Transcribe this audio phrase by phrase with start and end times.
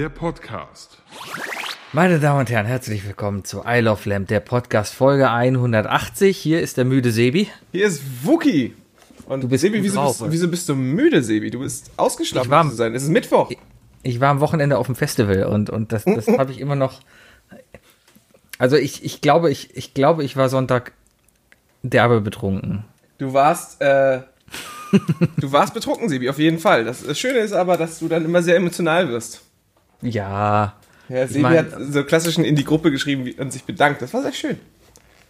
[0.00, 0.96] Der Podcast.
[1.92, 6.38] Meine Damen und Herren, herzlich willkommen zu I Love Lamp, der Podcast Folge 180.
[6.38, 7.48] Hier ist der müde Sebi.
[7.72, 8.74] Hier ist Wookie.
[9.26, 11.50] Und Du bist Sebi, wieso, drauf, bist, wieso bist du müde, Sebi?
[11.50, 12.94] Du bist ausgeschlafen Ich war- zu sein.
[12.94, 13.52] Es ist Mittwoch.
[14.02, 17.02] Ich war am Wochenende auf dem Festival und, und das, das habe ich immer noch.
[18.56, 20.92] Also ich, ich glaube, ich, ich glaube, ich war Sonntag
[21.82, 22.84] derbe betrunken.
[23.18, 24.22] Du warst, äh,
[25.36, 26.86] du warst betrunken, Sebi, auf jeden Fall.
[26.86, 29.42] Das, das Schöne ist aber, dass du dann immer sehr emotional wirst.
[30.02, 30.74] Ja.
[31.08, 34.00] Ja, Sebi mein- hat so klassischen in die Gruppe geschrieben wie- und sich bedankt.
[34.02, 34.58] Das war sehr schön.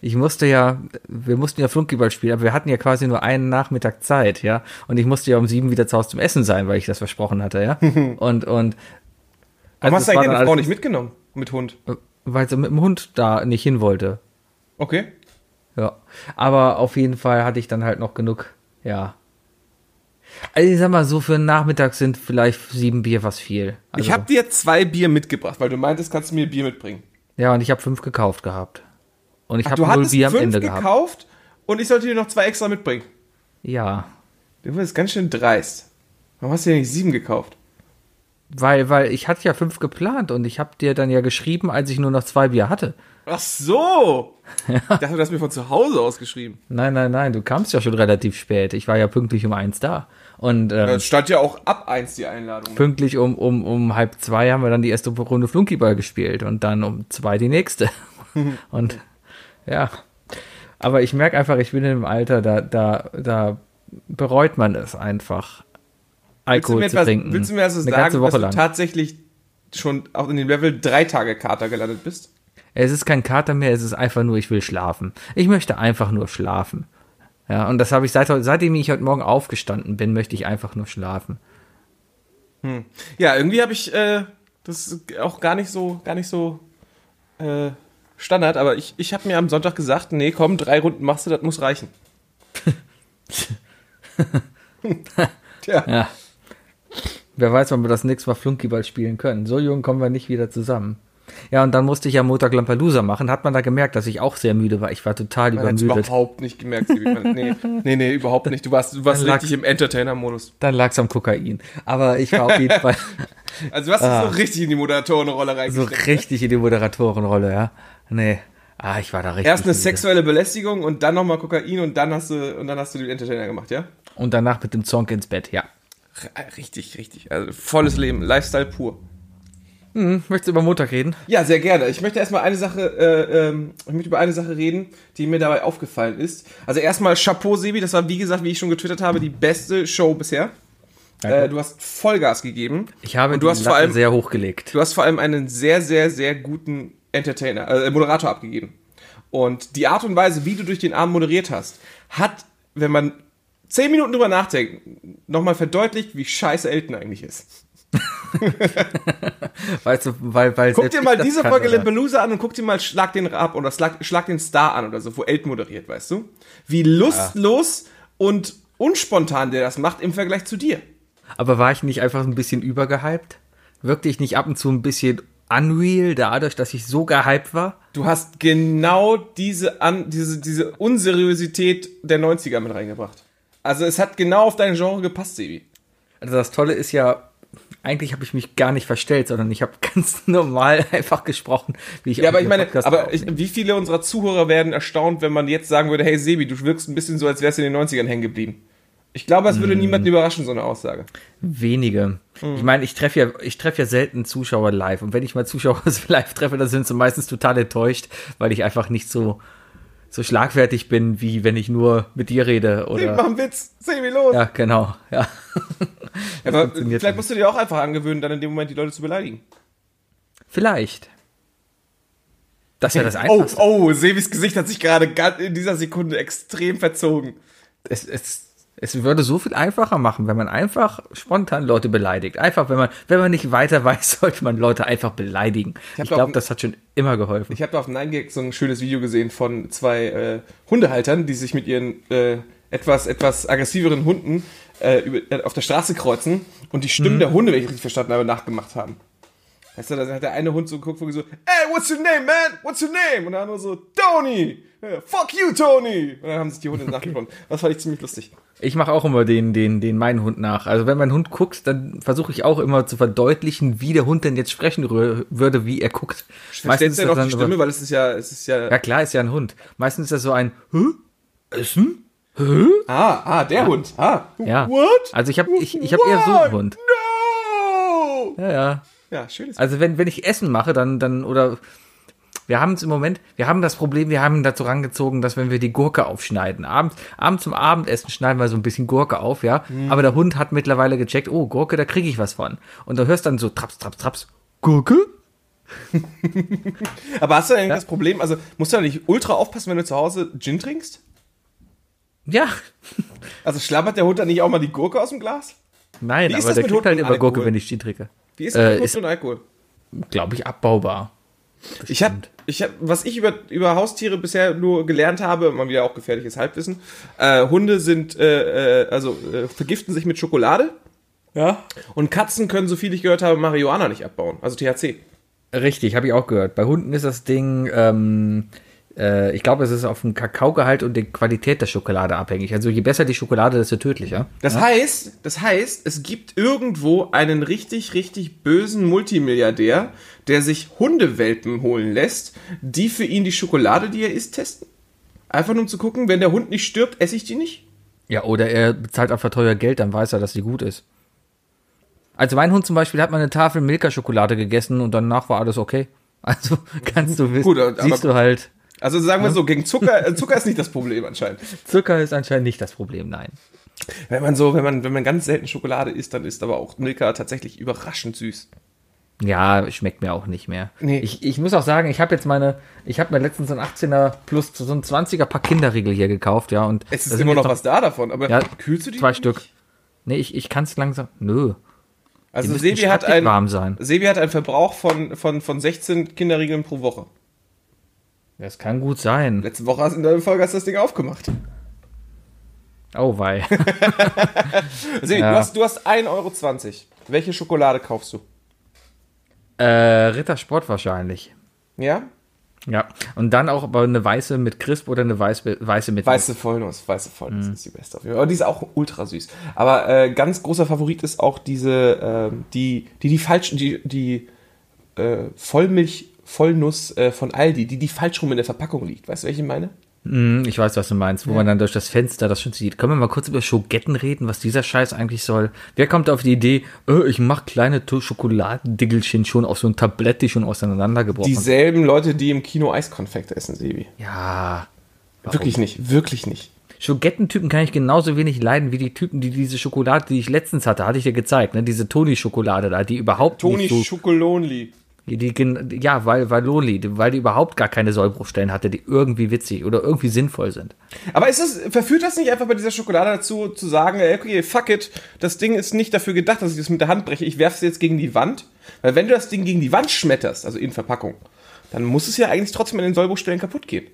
[0.03, 3.49] Ich musste ja, wir mussten ja Flunkyball spielen, aber wir hatten ja quasi nur einen
[3.49, 4.63] Nachmittag Zeit, ja.
[4.87, 6.97] Und ich musste ja um sieben wieder zu Hause zum Essen sein, weil ich das
[6.97, 7.77] versprochen hatte, ja.
[8.17, 8.45] Und, und.
[8.45, 8.75] Warum
[9.79, 11.11] also hast du eigentlich deine Frau nicht mitgenommen?
[11.33, 11.77] Mit Hund.
[12.25, 14.19] Weil sie mit dem Hund da nicht hin wollte.
[14.77, 15.05] Okay.
[15.75, 15.95] Ja.
[16.35, 19.15] Aber auf jeden Fall hatte ich dann halt noch genug, ja.
[20.53, 23.77] Also ich sag mal, so für einen Nachmittag sind vielleicht sieben Bier was viel.
[23.91, 27.03] Also, Ich habe dir zwei Bier mitgebracht, weil du meintest, kannst du mir Bier mitbringen.
[27.37, 28.83] Ja, und ich habe fünf gekauft gehabt.
[29.47, 30.79] Und ich habe null Bier am Ende gehabt.
[30.81, 31.27] gekauft
[31.65, 33.03] und ich sollte dir noch zwei extra mitbringen.
[33.63, 34.07] Ja.
[34.63, 35.89] Du bist ganz schön dreist.
[36.39, 37.57] Warum hast du dir nicht sieben gekauft?
[38.55, 41.89] Weil, weil ich hatte ja fünf geplant und ich habe dir dann ja geschrieben, als
[41.89, 42.93] ich nur noch zwei Bier hatte.
[43.25, 44.37] Ach so.
[44.67, 46.59] Ich dachte, du hast mir von zu Hause aus geschrieben.
[46.67, 48.73] Nein, nein, nein, du kamst ja schon relativ spät.
[48.73, 50.07] Ich war ja pünktlich um eins da.
[50.37, 52.75] Und ähm, Es stand ja auch ab eins die Einladung.
[52.75, 56.63] pünktlich um, um, um halb zwei haben wir dann die erste Runde Flunkyball gespielt und
[56.63, 57.89] dann um zwei die nächste.
[58.71, 58.97] und
[59.65, 59.89] ja.
[60.79, 63.57] Aber ich merke einfach, ich bin in einem Alter, da, da, da
[64.07, 65.63] bereut man es einfach,
[66.51, 67.33] Alkohol mir zu etwas, trinken.
[67.33, 68.51] willst du mir also sagen, dass Woche du lang.
[68.51, 69.15] tatsächlich
[69.73, 72.31] schon auch in dem Level drei Tage Kater gelandet bist?
[72.73, 75.13] Es ist kein Kater mehr, es ist einfach nur, ich will schlafen.
[75.35, 76.85] Ich möchte einfach nur schlafen.
[77.49, 80.75] Ja, und das habe ich seit, seitdem ich heute Morgen aufgestanden bin, möchte ich einfach
[80.75, 81.37] nur schlafen.
[83.17, 84.23] Ja, irgendwie habe ich äh,
[84.63, 86.59] das auch gar nicht so, gar nicht so
[87.39, 87.71] äh,
[88.17, 91.29] Standard, aber ich, ich habe mir am Sonntag gesagt, nee, komm, drei Runden machst du,
[91.31, 91.87] das muss reichen.
[95.61, 96.09] Tja, Ja.
[97.41, 99.45] Wer weiß, wann wir das nächste Mal Flunkyball spielen können.
[99.45, 100.97] So jung kommen wir nicht wieder zusammen.
[101.49, 103.31] Ja, und dann musste ich ja Montag Lampelusa machen.
[103.31, 104.91] Hat man da gemerkt, dass ich auch sehr müde war.
[104.91, 106.07] Ich war total man übermüdet.
[106.07, 106.89] überhaupt nicht gemerkt.
[106.89, 108.65] Man- Nee, nee, nee, überhaupt nicht.
[108.65, 110.53] Du warst, du warst Dann richtig im Entertainer-Modus.
[110.59, 111.59] Dann lag es am Kokain.
[111.85, 112.95] Aber ich war auf jeden Fall
[113.71, 115.55] Also du hast dich so richtig in die Moderatorenrolle Ah.
[115.71, 116.07] so reingesteckt.
[116.07, 117.71] richtig in die Moderatorenrolle, ja.
[118.09, 118.39] Nee.
[118.77, 119.45] Ah, ich war da richtig.
[119.47, 119.79] Erst eine müde.
[119.81, 123.09] sexuelle Belästigung und dann nochmal Kokain und dann hast du und dann hast du den
[123.09, 123.85] Entertainer gemacht, ja?
[124.15, 125.63] Und danach mit dem Zonk ins Bett, ja.
[126.57, 127.31] Richtig, richtig.
[127.31, 128.99] Also volles Leben, Lifestyle pur.
[129.93, 131.15] Hm, möchtest du über Montag reden?
[131.27, 131.87] Ja, sehr gerne.
[131.89, 135.39] Ich möchte erstmal eine Sache, äh, ähm, ich möchte über eine Sache reden, die mir
[135.39, 136.47] dabei aufgefallen ist.
[136.65, 139.85] Also erstmal Chapeau, Sebi, das war wie gesagt, wie ich schon getwittert habe, die beste
[139.85, 140.51] Show bisher.
[141.23, 142.85] Äh, du hast Vollgas gegeben.
[143.01, 144.73] Ich habe Und du hast vor Latte allem- sehr hochgelegt.
[144.73, 148.73] Du hast vor allem einen sehr, sehr, sehr guten Entertainer, äh, Moderator abgegeben.
[149.29, 151.79] Und die Art und Weise, wie du durch den Abend moderiert hast,
[152.09, 152.45] hat,
[152.75, 153.13] wenn man
[153.71, 154.81] zehn Minuten drüber nachdenkt,
[155.27, 157.65] nochmal verdeutlicht, wie scheiße Elton eigentlich ist.
[159.83, 161.67] Weißt du, weil, weil Guck dir mal diese kann, Folge?
[161.67, 164.87] Lampelusa an und guck dir mal Schlag den Rab oder Schlag, Schlag den Star an
[164.87, 166.29] oder so, wo Elton moderiert, weißt du?
[166.67, 167.85] Wie lustlos
[168.17, 170.81] und unspontan der das macht im Vergleich zu dir.
[171.37, 173.39] Aber war ich nicht einfach ein bisschen übergehypt?
[173.81, 177.77] Wirkte ich nicht ab und zu ein bisschen unreal, dadurch, dass ich so gehypt war?
[177.93, 183.23] Du hast genau diese, an, diese, diese Unseriosität der 90er mit reingebracht.
[183.63, 185.63] Also es hat genau auf dein Genre gepasst, Sebi.
[186.19, 187.29] Also das Tolle ist ja,
[187.83, 192.11] eigentlich habe ich mich gar nicht verstellt, sondern ich habe ganz normal einfach gesprochen, wie
[192.11, 195.33] ich Ja, aber ich meine, Podcast aber ich, wie viele unserer Zuhörer werden erstaunt, wenn
[195.33, 197.73] man jetzt sagen würde, hey Sebi, du wirkst ein bisschen so, als wärst du in
[197.73, 198.63] den 90ern hängen geblieben.
[199.13, 201.05] Ich glaube, es würde niemanden überraschen, so eine Aussage.
[201.41, 202.19] wenige.
[202.39, 202.55] Hm.
[202.55, 205.45] Ich meine, ich treffe ja, ich treffe ja selten Zuschauer live und wenn ich mal
[205.45, 209.41] Zuschauer live treffe, dann sind sie meistens total enttäuscht, weil ich einfach nicht so
[210.11, 213.71] so schlagfertig bin, wie wenn ich nur mit dir rede Sebi, mach oder einen Witz,
[213.79, 214.35] Sebi, los.
[214.35, 215.27] ja, genau, ja.
[216.45, 217.15] aber vielleicht nicht.
[217.15, 219.41] musst du dir auch einfach angewöhnen, dann in dem Moment die Leute zu beleidigen.
[220.47, 221.09] Vielleicht.
[222.81, 223.61] Das wäre das Oh, Einfachste.
[223.61, 225.05] oh, Sebis Gesicht hat sich gerade
[225.39, 227.35] in dieser Sekunde extrem verzogen.
[227.87, 228.50] es, es,
[228.83, 232.37] es würde so viel einfacher machen, wenn man einfach spontan Leute beleidigt.
[232.39, 235.75] Einfach, wenn man, wenn man nicht weiter weiß, sollte man Leute einfach beleidigen.
[235.97, 237.53] Ich doch- glaube, das hat schon immer geholfen.
[237.53, 240.39] Ich habe da auf 9gag so ein schönes Video gesehen von zwei äh,
[240.69, 242.39] Hundehaltern, die sich mit ihren äh,
[242.71, 244.43] etwas, etwas aggressiveren Hunden
[244.81, 247.81] äh, über, äh, auf der Straße kreuzen und die Stimmen der Hunde, wenn ich richtig
[247.81, 248.97] verstanden habe, nachgemacht haben.
[249.75, 252.25] Weißt du, da hat der eine Hund so geguckt, wo so, hey, what's your name,
[252.25, 252.59] man?
[252.63, 253.25] What's your name?
[253.27, 254.63] Und der andere so, Tony!
[255.05, 256.17] Fuck you, Tony!
[256.21, 257.31] Und dann haben sich die Hunde nachgefunden.
[257.47, 258.31] Das fand ich ziemlich lustig.
[258.63, 260.67] Ich mache auch immer den, den, den meinen Hund nach.
[260.67, 264.23] Also wenn mein Hund guckt, dann versuche ich auch immer zu verdeutlichen, wie der Hund
[264.23, 264.87] denn jetzt sprechen
[265.29, 266.25] würde, wie er guckt.
[266.63, 268.77] Du ist ja noch das die Stimme, weil es ist ja, es ist ja, Ja
[268.77, 269.55] klar, ist ja ein Hund.
[269.77, 270.85] Meistens ist das so ein Hä?
[271.49, 272.05] Essen?
[272.37, 272.65] Hä?
[272.87, 273.93] ah, ah, der Hund.
[273.97, 274.69] Ah, Ja.
[274.69, 274.87] what?
[275.11, 276.77] Also ich habe ich, ich hab eher so einen Hund.
[276.77, 278.35] No!
[278.37, 278.83] Ja, ja.
[279.09, 281.57] Ja, schönes Also wenn, wenn ich Essen mache, dann, dann, oder
[282.51, 285.49] wir haben es im Moment, wir haben das Problem, wir haben dazu rangezogen, dass wenn
[285.49, 289.41] wir die Gurke aufschneiden, abends, abends zum Abendessen schneiden wir so ein bisschen Gurke auf,
[289.43, 289.63] ja.
[289.87, 292.57] Aber der Hund hat mittlerweile gecheckt, oh, Gurke, da kriege ich was von.
[292.85, 294.27] Und du hörst dann so traps, traps, traps,
[294.59, 294.97] Gurke?
[297.21, 299.85] Aber hast du denn das Problem, also musst du da nicht ultra aufpassen, wenn du
[299.85, 301.01] zu Hause Gin trinkst?
[302.25, 302.47] Ja.
[303.43, 305.55] Also schlabbert der Hund dann nicht auch mal die Gurke aus dem Glas?
[306.01, 308.09] Nein, aber der mit kriegt halt immer Gurke, wenn ich Gin trinke.
[308.35, 309.41] Wie ist Äh, das mit ist- Hund und Alkohol?
[310.09, 311.11] Glaube ich, abbaubar.
[311.87, 312.15] Ich habe,
[312.47, 316.37] ich hab, was ich über, über Haustiere bisher nur gelernt habe, mal wieder auch gefährliches
[316.37, 316.79] Halbwissen,
[317.17, 320.71] äh, Hunde sind, äh, äh, also äh, vergiften sich mit Schokolade
[321.33, 321.63] Ja.
[321.95, 324.95] und Katzen können, so viel ich gehört habe, Marihuana nicht abbauen, also THC.
[325.53, 326.55] Richtig, habe ich auch gehört.
[326.55, 328.47] Bei Hunden ist das Ding, ähm,
[329.01, 332.53] äh, ich glaube, es ist auf dem Kakaogehalt und der Qualität der Schokolade abhängig.
[332.53, 334.27] Also je besser die Schokolade, desto tödlicher.
[334.41, 339.91] Das heißt, das heißt, es gibt irgendwo einen richtig, richtig bösen Multimilliardär,
[340.27, 344.67] der sich Hundewelpen holen lässt, die für ihn die Schokolade, die er isst, testen.
[345.29, 347.65] Einfach nur um zu gucken, wenn der Hund nicht stirbt, esse ich die nicht.
[348.07, 350.83] Ja, oder er bezahlt einfach teuer Geld, dann weiß er, dass sie gut ist.
[352.15, 355.57] Also mein Hund zum Beispiel hat mal eine Tafel Milka-Schokolade gegessen und danach war alles
[355.57, 355.87] okay.
[356.23, 360.15] Also kannst du wissen, Gut, siehst du halt, Also sagen wir so, gegen Zucker, äh,
[360.15, 361.39] Zucker ist nicht das Problem anscheinend.
[361.65, 363.29] Zucker ist anscheinend nicht das Problem, nein.
[364.09, 366.77] Wenn man so, wenn man, wenn man ganz selten Schokolade isst, dann ist aber auch
[366.77, 368.49] Milka tatsächlich überraschend süß.
[369.23, 370.71] Ja, schmeckt mir auch nicht mehr.
[370.79, 370.99] Nee.
[370.99, 373.59] Ich, ich muss auch sagen, ich habe jetzt meine, ich habe mir letztens so ein
[373.59, 377.43] 18er plus so ein 20er Pack Kinderriegel hier gekauft, ja, und Es ist immer jetzt
[377.43, 378.97] noch was da davon, aber Ja, kühlst du die?
[378.97, 379.17] Zwei nicht?
[379.17, 379.43] Stück.
[380.05, 381.07] Nee, ich, ich kann es langsam.
[381.19, 381.53] Nö.
[382.31, 383.77] Also Sebi hat, ein.
[383.79, 387.05] Sebi hat einen Verbrauch von, von, von 16 Kinderriegeln pro Woche.
[388.41, 389.43] Das kann gut sein.
[389.43, 391.31] Letzte Woche hast, in der Folge hast du das Ding aufgemacht.
[392.97, 393.45] Oh wei.
[395.03, 395.31] Sebi, Ja.
[395.31, 396.31] du hast, du hast 1,20 Euro.
[397.07, 398.19] Welche Schokolade kaufst du?
[399.57, 399.63] äh,
[400.07, 401.35] Rittersport wahrscheinlich.
[401.77, 402.01] Ja?
[402.65, 402.87] Ja.
[403.13, 406.07] Und dann auch aber eine weiße mit Crisp oder eine weiße, weiße mit.
[406.07, 407.53] Weiße Vollnuss, weiße Vollnuss Mhm.
[407.53, 408.21] ist die beste auf jeden Fall.
[408.23, 409.27] Aber die ist auch ultra süß.
[409.53, 414.27] Aber äh, ganz großer Favorit ist auch diese, ähm, die, die, die falsch, die, die
[414.95, 419.09] äh, Vollmilch, Vollnuss äh, von Aldi, die, die falsch rum in der Verpackung liegt.
[419.09, 419.69] Weißt du, welche ich meine?
[420.05, 422.77] Hm, ich weiß, was du meinst, wo man dann durch das Fenster das schon sieht.
[422.77, 425.51] Können wir mal kurz über Schogetten reden, was dieser Scheiß eigentlich soll?
[425.75, 430.21] Wer kommt auf die Idee, äh, ich mach kleine Schokoladendickelchen schon auf so ein Tablett,
[430.21, 431.37] die schon auseinandergebrochen sind?
[431.37, 433.87] Dieselben Leute, die im Kino Eiskonfekte essen, Sebi.
[433.97, 434.67] Ja.
[435.23, 436.49] Wirklich nicht, wirklich nicht.
[436.79, 440.65] Schogettentypen kann ich genauso wenig leiden wie die Typen, die diese Schokolade, die ich letztens
[440.65, 441.61] hatte, hatte ich dir gezeigt, ne?
[441.61, 444.71] Diese Toni-Schokolade da, die überhaupt Toni nicht so, Schokolonli.
[445.07, 449.31] Die, die, ja, weil, weil Loli, weil die überhaupt gar keine Sollbruchstellen hatte, die irgendwie
[449.31, 450.75] witzig oder irgendwie sinnvoll sind.
[451.13, 454.69] Aber ist das, verführt das nicht einfach bei dieser Schokolade dazu, zu sagen, okay, fuck
[454.69, 457.39] it, das Ding ist nicht dafür gedacht, dass ich das mit der Hand breche, ich
[457.39, 458.45] werfe es jetzt gegen die Wand?
[458.83, 461.15] Weil wenn du das Ding gegen die Wand schmetterst, also in Verpackung,
[461.71, 463.87] dann muss es ja eigentlich trotzdem an den Sollbruchstellen kaputt gehen.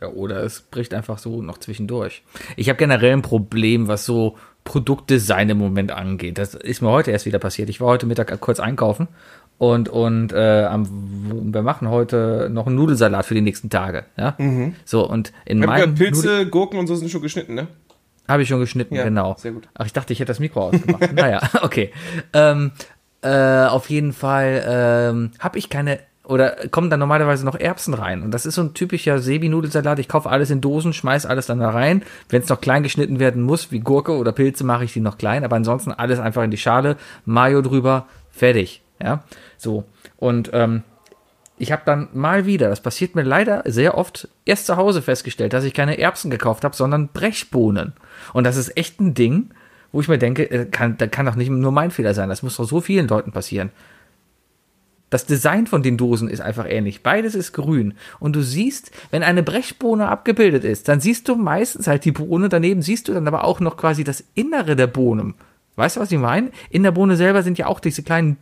[0.00, 2.24] Ja, oder es bricht einfach so noch zwischendurch.
[2.56, 6.38] Ich habe generell ein Problem, was so Produktdesign im Moment angeht.
[6.38, 7.68] Das ist mir heute erst wieder passiert.
[7.68, 9.06] Ich war heute Mittag kurz einkaufen
[9.62, 14.06] und, und äh, am, wir machen heute noch einen Nudelsalat für die nächsten Tage.
[14.16, 14.36] Ja?
[14.84, 17.68] So, und in Ich meinem Pilze, Gurken und so sind schon geschnitten, ne?
[18.26, 19.36] Habe ich schon geschnitten, Ja, genau.
[19.38, 19.68] sehr gut.
[19.74, 21.12] Ach, ich dachte, ich hätte das Mikro ausgemacht.
[21.14, 21.92] naja, okay.
[22.32, 22.72] Ähm,
[23.22, 28.22] äh, auf jeden Fall ähm, habe ich keine oder kommen dann normalerweise noch Erbsen rein.
[28.22, 30.00] Und das ist so ein typischer Sebi-Nudelsalat.
[30.00, 32.02] Ich kaufe alles in Dosen, schmeiß alles dann da rein.
[32.28, 35.18] Wenn es noch klein geschnitten werden muss, wie Gurke oder Pilze, mache ich die noch
[35.18, 35.44] klein.
[35.44, 38.82] Aber ansonsten alles einfach in die Schale, Mayo drüber, fertig.
[39.02, 39.24] Ja,
[39.62, 39.84] so.
[40.16, 40.82] Und ähm,
[41.58, 45.52] ich habe dann mal wieder, das passiert mir leider sehr oft, erst zu Hause festgestellt,
[45.52, 47.92] dass ich keine Erbsen gekauft habe, sondern Brechbohnen.
[48.32, 49.50] Und das ist echt ein Ding,
[49.92, 52.28] wo ich mir denke, äh, kann, da kann doch nicht nur mein Fehler sein.
[52.28, 53.70] Das muss doch so vielen Leuten passieren.
[55.10, 57.02] Das Design von den Dosen ist einfach ähnlich.
[57.02, 57.92] Beides ist grün.
[58.18, 62.48] Und du siehst, wenn eine Brechbohne abgebildet ist, dann siehst du meistens halt die Bohne,
[62.48, 65.34] daneben siehst du dann aber auch noch quasi das Innere der Bohnen.
[65.76, 66.50] Weißt du, was ich meine?
[66.70, 68.38] In der Bohne selber sind ja auch diese kleinen,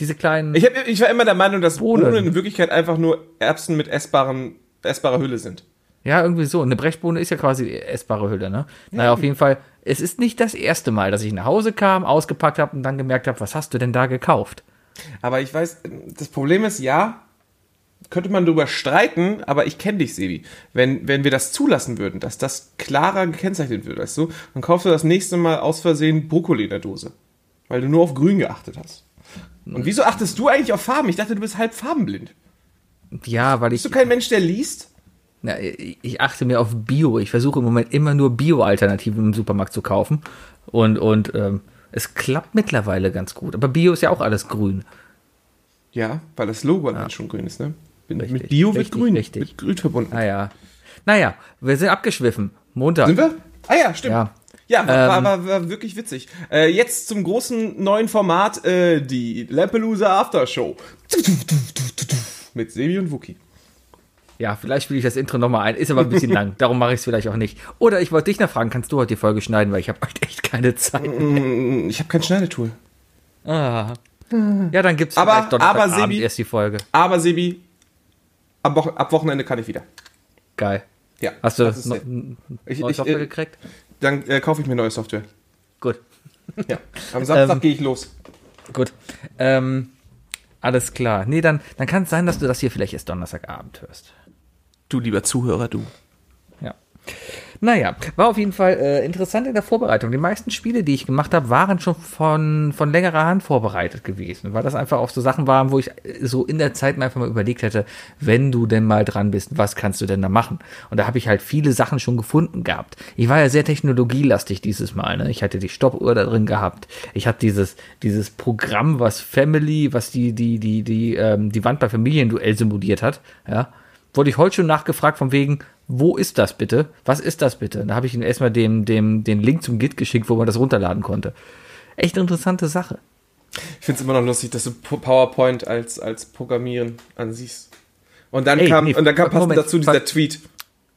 [0.00, 0.54] diese kleinen.
[0.54, 2.04] Ich, hab, ich war immer der Meinung, dass Bohnen.
[2.04, 5.64] Bohnen in Wirklichkeit einfach nur Erbsen mit essbaren, essbarer Hülle sind.
[6.02, 6.62] Ja, irgendwie so.
[6.62, 8.66] Eine Brechbohne ist ja quasi essbare Hülle, ne?
[8.90, 9.58] Naja, auf jeden Fall.
[9.82, 12.98] Es ist nicht das erste Mal, dass ich nach Hause kam, ausgepackt habe und dann
[12.98, 14.64] gemerkt habe, was hast du denn da gekauft?
[15.22, 15.82] Aber ich weiß,
[16.18, 17.22] das Problem ist, ja,
[18.08, 20.42] könnte man darüber streiten, aber ich kenne dich, Sebi.
[20.72, 24.86] Wenn, wenn wir das zulassen würden, dass das klarer gekennzeichnet wird, weißt du, dann kaufst
[24.86, 27.12] du das nächste Mal aus Versehen Brokkoli in der Dose.
[27.68, 29.04] Weil du nur auf grün geachtet hast.
[29.74, 31.08] Und wieso achtest du eigentlich auf Farben?
[31.08, 32.34] Ich dachte, du bist halb farbenblind.
[33.24, 33.82] Ja, weil ich.
[33.82, 34.90] Bist du kein Mensch, der liest?
[35.42, 37.18] Na, ich achte mir auf Bio.
[37.18, 40.22] Ich versuche im Moment immer nur Bio-Alternativen im Supermarkt zu kaufen.
[40.66, 41.62] Und, und ähm,
[41.92, 43.54] es klappt mittlerweile ganz gut.
[43.54, 44.84] Aber Bio ist ja auch alles grün.
[45.92, 47.08] Ja, weil das Logo ja.
[47.10, 47.74] schon grün ist, ne?
[48.10, 49.16] Richtig, mit Bio wird richtig, grün.
[49.16, 49.40] Richtig.
[49.40, 50.14] Mit grün verbunden.
[50.14, 50.50] Naja.
[51.06, 52.50] Naja, wir sind abgeschwiffen.
[52.74, 53.06] Montag.
[53.06, 53.34] Sind wir?
[53.66, 54.12] Ah ja, stimmt.
[54.12, 54.34] Ja.
[54.70, 56.28] Ja, war, war, war, war wirklich witzig.
[56.50, 60.76] Äh, jetzt zum großen neuen Format, äh, die Lampelusa After Show.
[62.54, 63.36] Mit Sebi und Wookie.
[64.38, 65.74] Ja, vielleicht spiele ich das Intro nochmal ein.
[65.74, 66.54] Ist aber ein bisschen lang.
[66.58, 67.58] Darum mache ich es vielleicht auch nicht.
[67.80, 69.98] Oder ich wollte dich noch fragen, kannst du heute die Folge schneiden, weil ich habe
[70.06, 71.02] heute echt keine Zeit.
[71.04, 72.70] Ich habe kein Schneidetool.
[73.44, 73.92] Ah.
[74.70, 76.78] Ja, dann gibt's Aber- vielleicht Donnerstagabend aber Sebi- erst die Folge.
[76.92, 77.60] Aber Sebi,
[78.62, 79.82] ab, Wo ab Wochenende kann ich wieder.
[80.56, 80.84] Geil.
[81.20, 81.32] Ja.
[81.42, 82.36] Hast du das das ist no sehr- n-
[82.66, 83.58] Ich- ich, Software äh, gekriegt?
[84.00, 85.22] Dann äh, kaufe ich mir neue Software.
[85.80, 86.00] Gut,
[86.68, 86.78] Ja.
[87.12, 88.14] Am Samstag Ähm, gehe ich los.
[88.72, 88.92] gut.
[89.38, 89.90] Ähm,
[90.60, 91.24] alles klar.
[91.26, 94.12] Nee, dann, dann kann es sein, dass du das hier vielleicht erst Donnerstagabend hörst.
[94.88, 95.86] Du, lieber Zuhörer, du.
[96.60, 96.74] Ja.
[97.62, 100.10] Naja, war auf jeden Fall äh, interessant in der Vorbereitung.
[100.10, 104.54] Die meisten Spiele, die ich gemacht habe, waren schon von, von längerer Hand vorbereitet gewesen,
[104.54, 107.04] weil das einfach auch so Sachen waren, wo ich äh, so in der Zeit mir
[107.04, 107.84] einfach mal überlegt hätte,
[108.18, 110.58] wenn du denn mal dran bist, was kannst du denn da machen?
[110.88, 112.96] Und da habe ich halt viele Sachen schon gefunden gehabt.
[113.14, 115.18] Ich war ja sehr technologielastig dieses Mal.
[115.18, 115.30] Ne?
[115.30, 116.88] Ich hatte die Stoppuhr da drin gehabt.
[117.12, 121.78] Ich habe dieses, dieses Programm, was Family, was die, die, die, die, ähm, die Wand
[121.78, 123.20] bei Familienduell simuliert hat.
[123.46, 123.68] Ja,
[124.14, 126.88] wurde ich heute schon nachgefragt von wegen, wo ist das bitte?
[127.04, 127.84] Was ist das bitte?
[127.84, 130.58] Da habe ich ihm erstmal dem, dem, den Link zum Git geschickt, wo man das
[130.58, 131.32] runterladen konnte.
[131.96, 132.98] Echt interessante Sache.
[133.80, 137.70] Ich finde es immer noch lustig, dass du PowerPoint als, als Programmieren ansiehst.
[138.30, 140.40] Und dann Ey, kam, nee, und dann kam passend Moment, dazu dieser Tweet.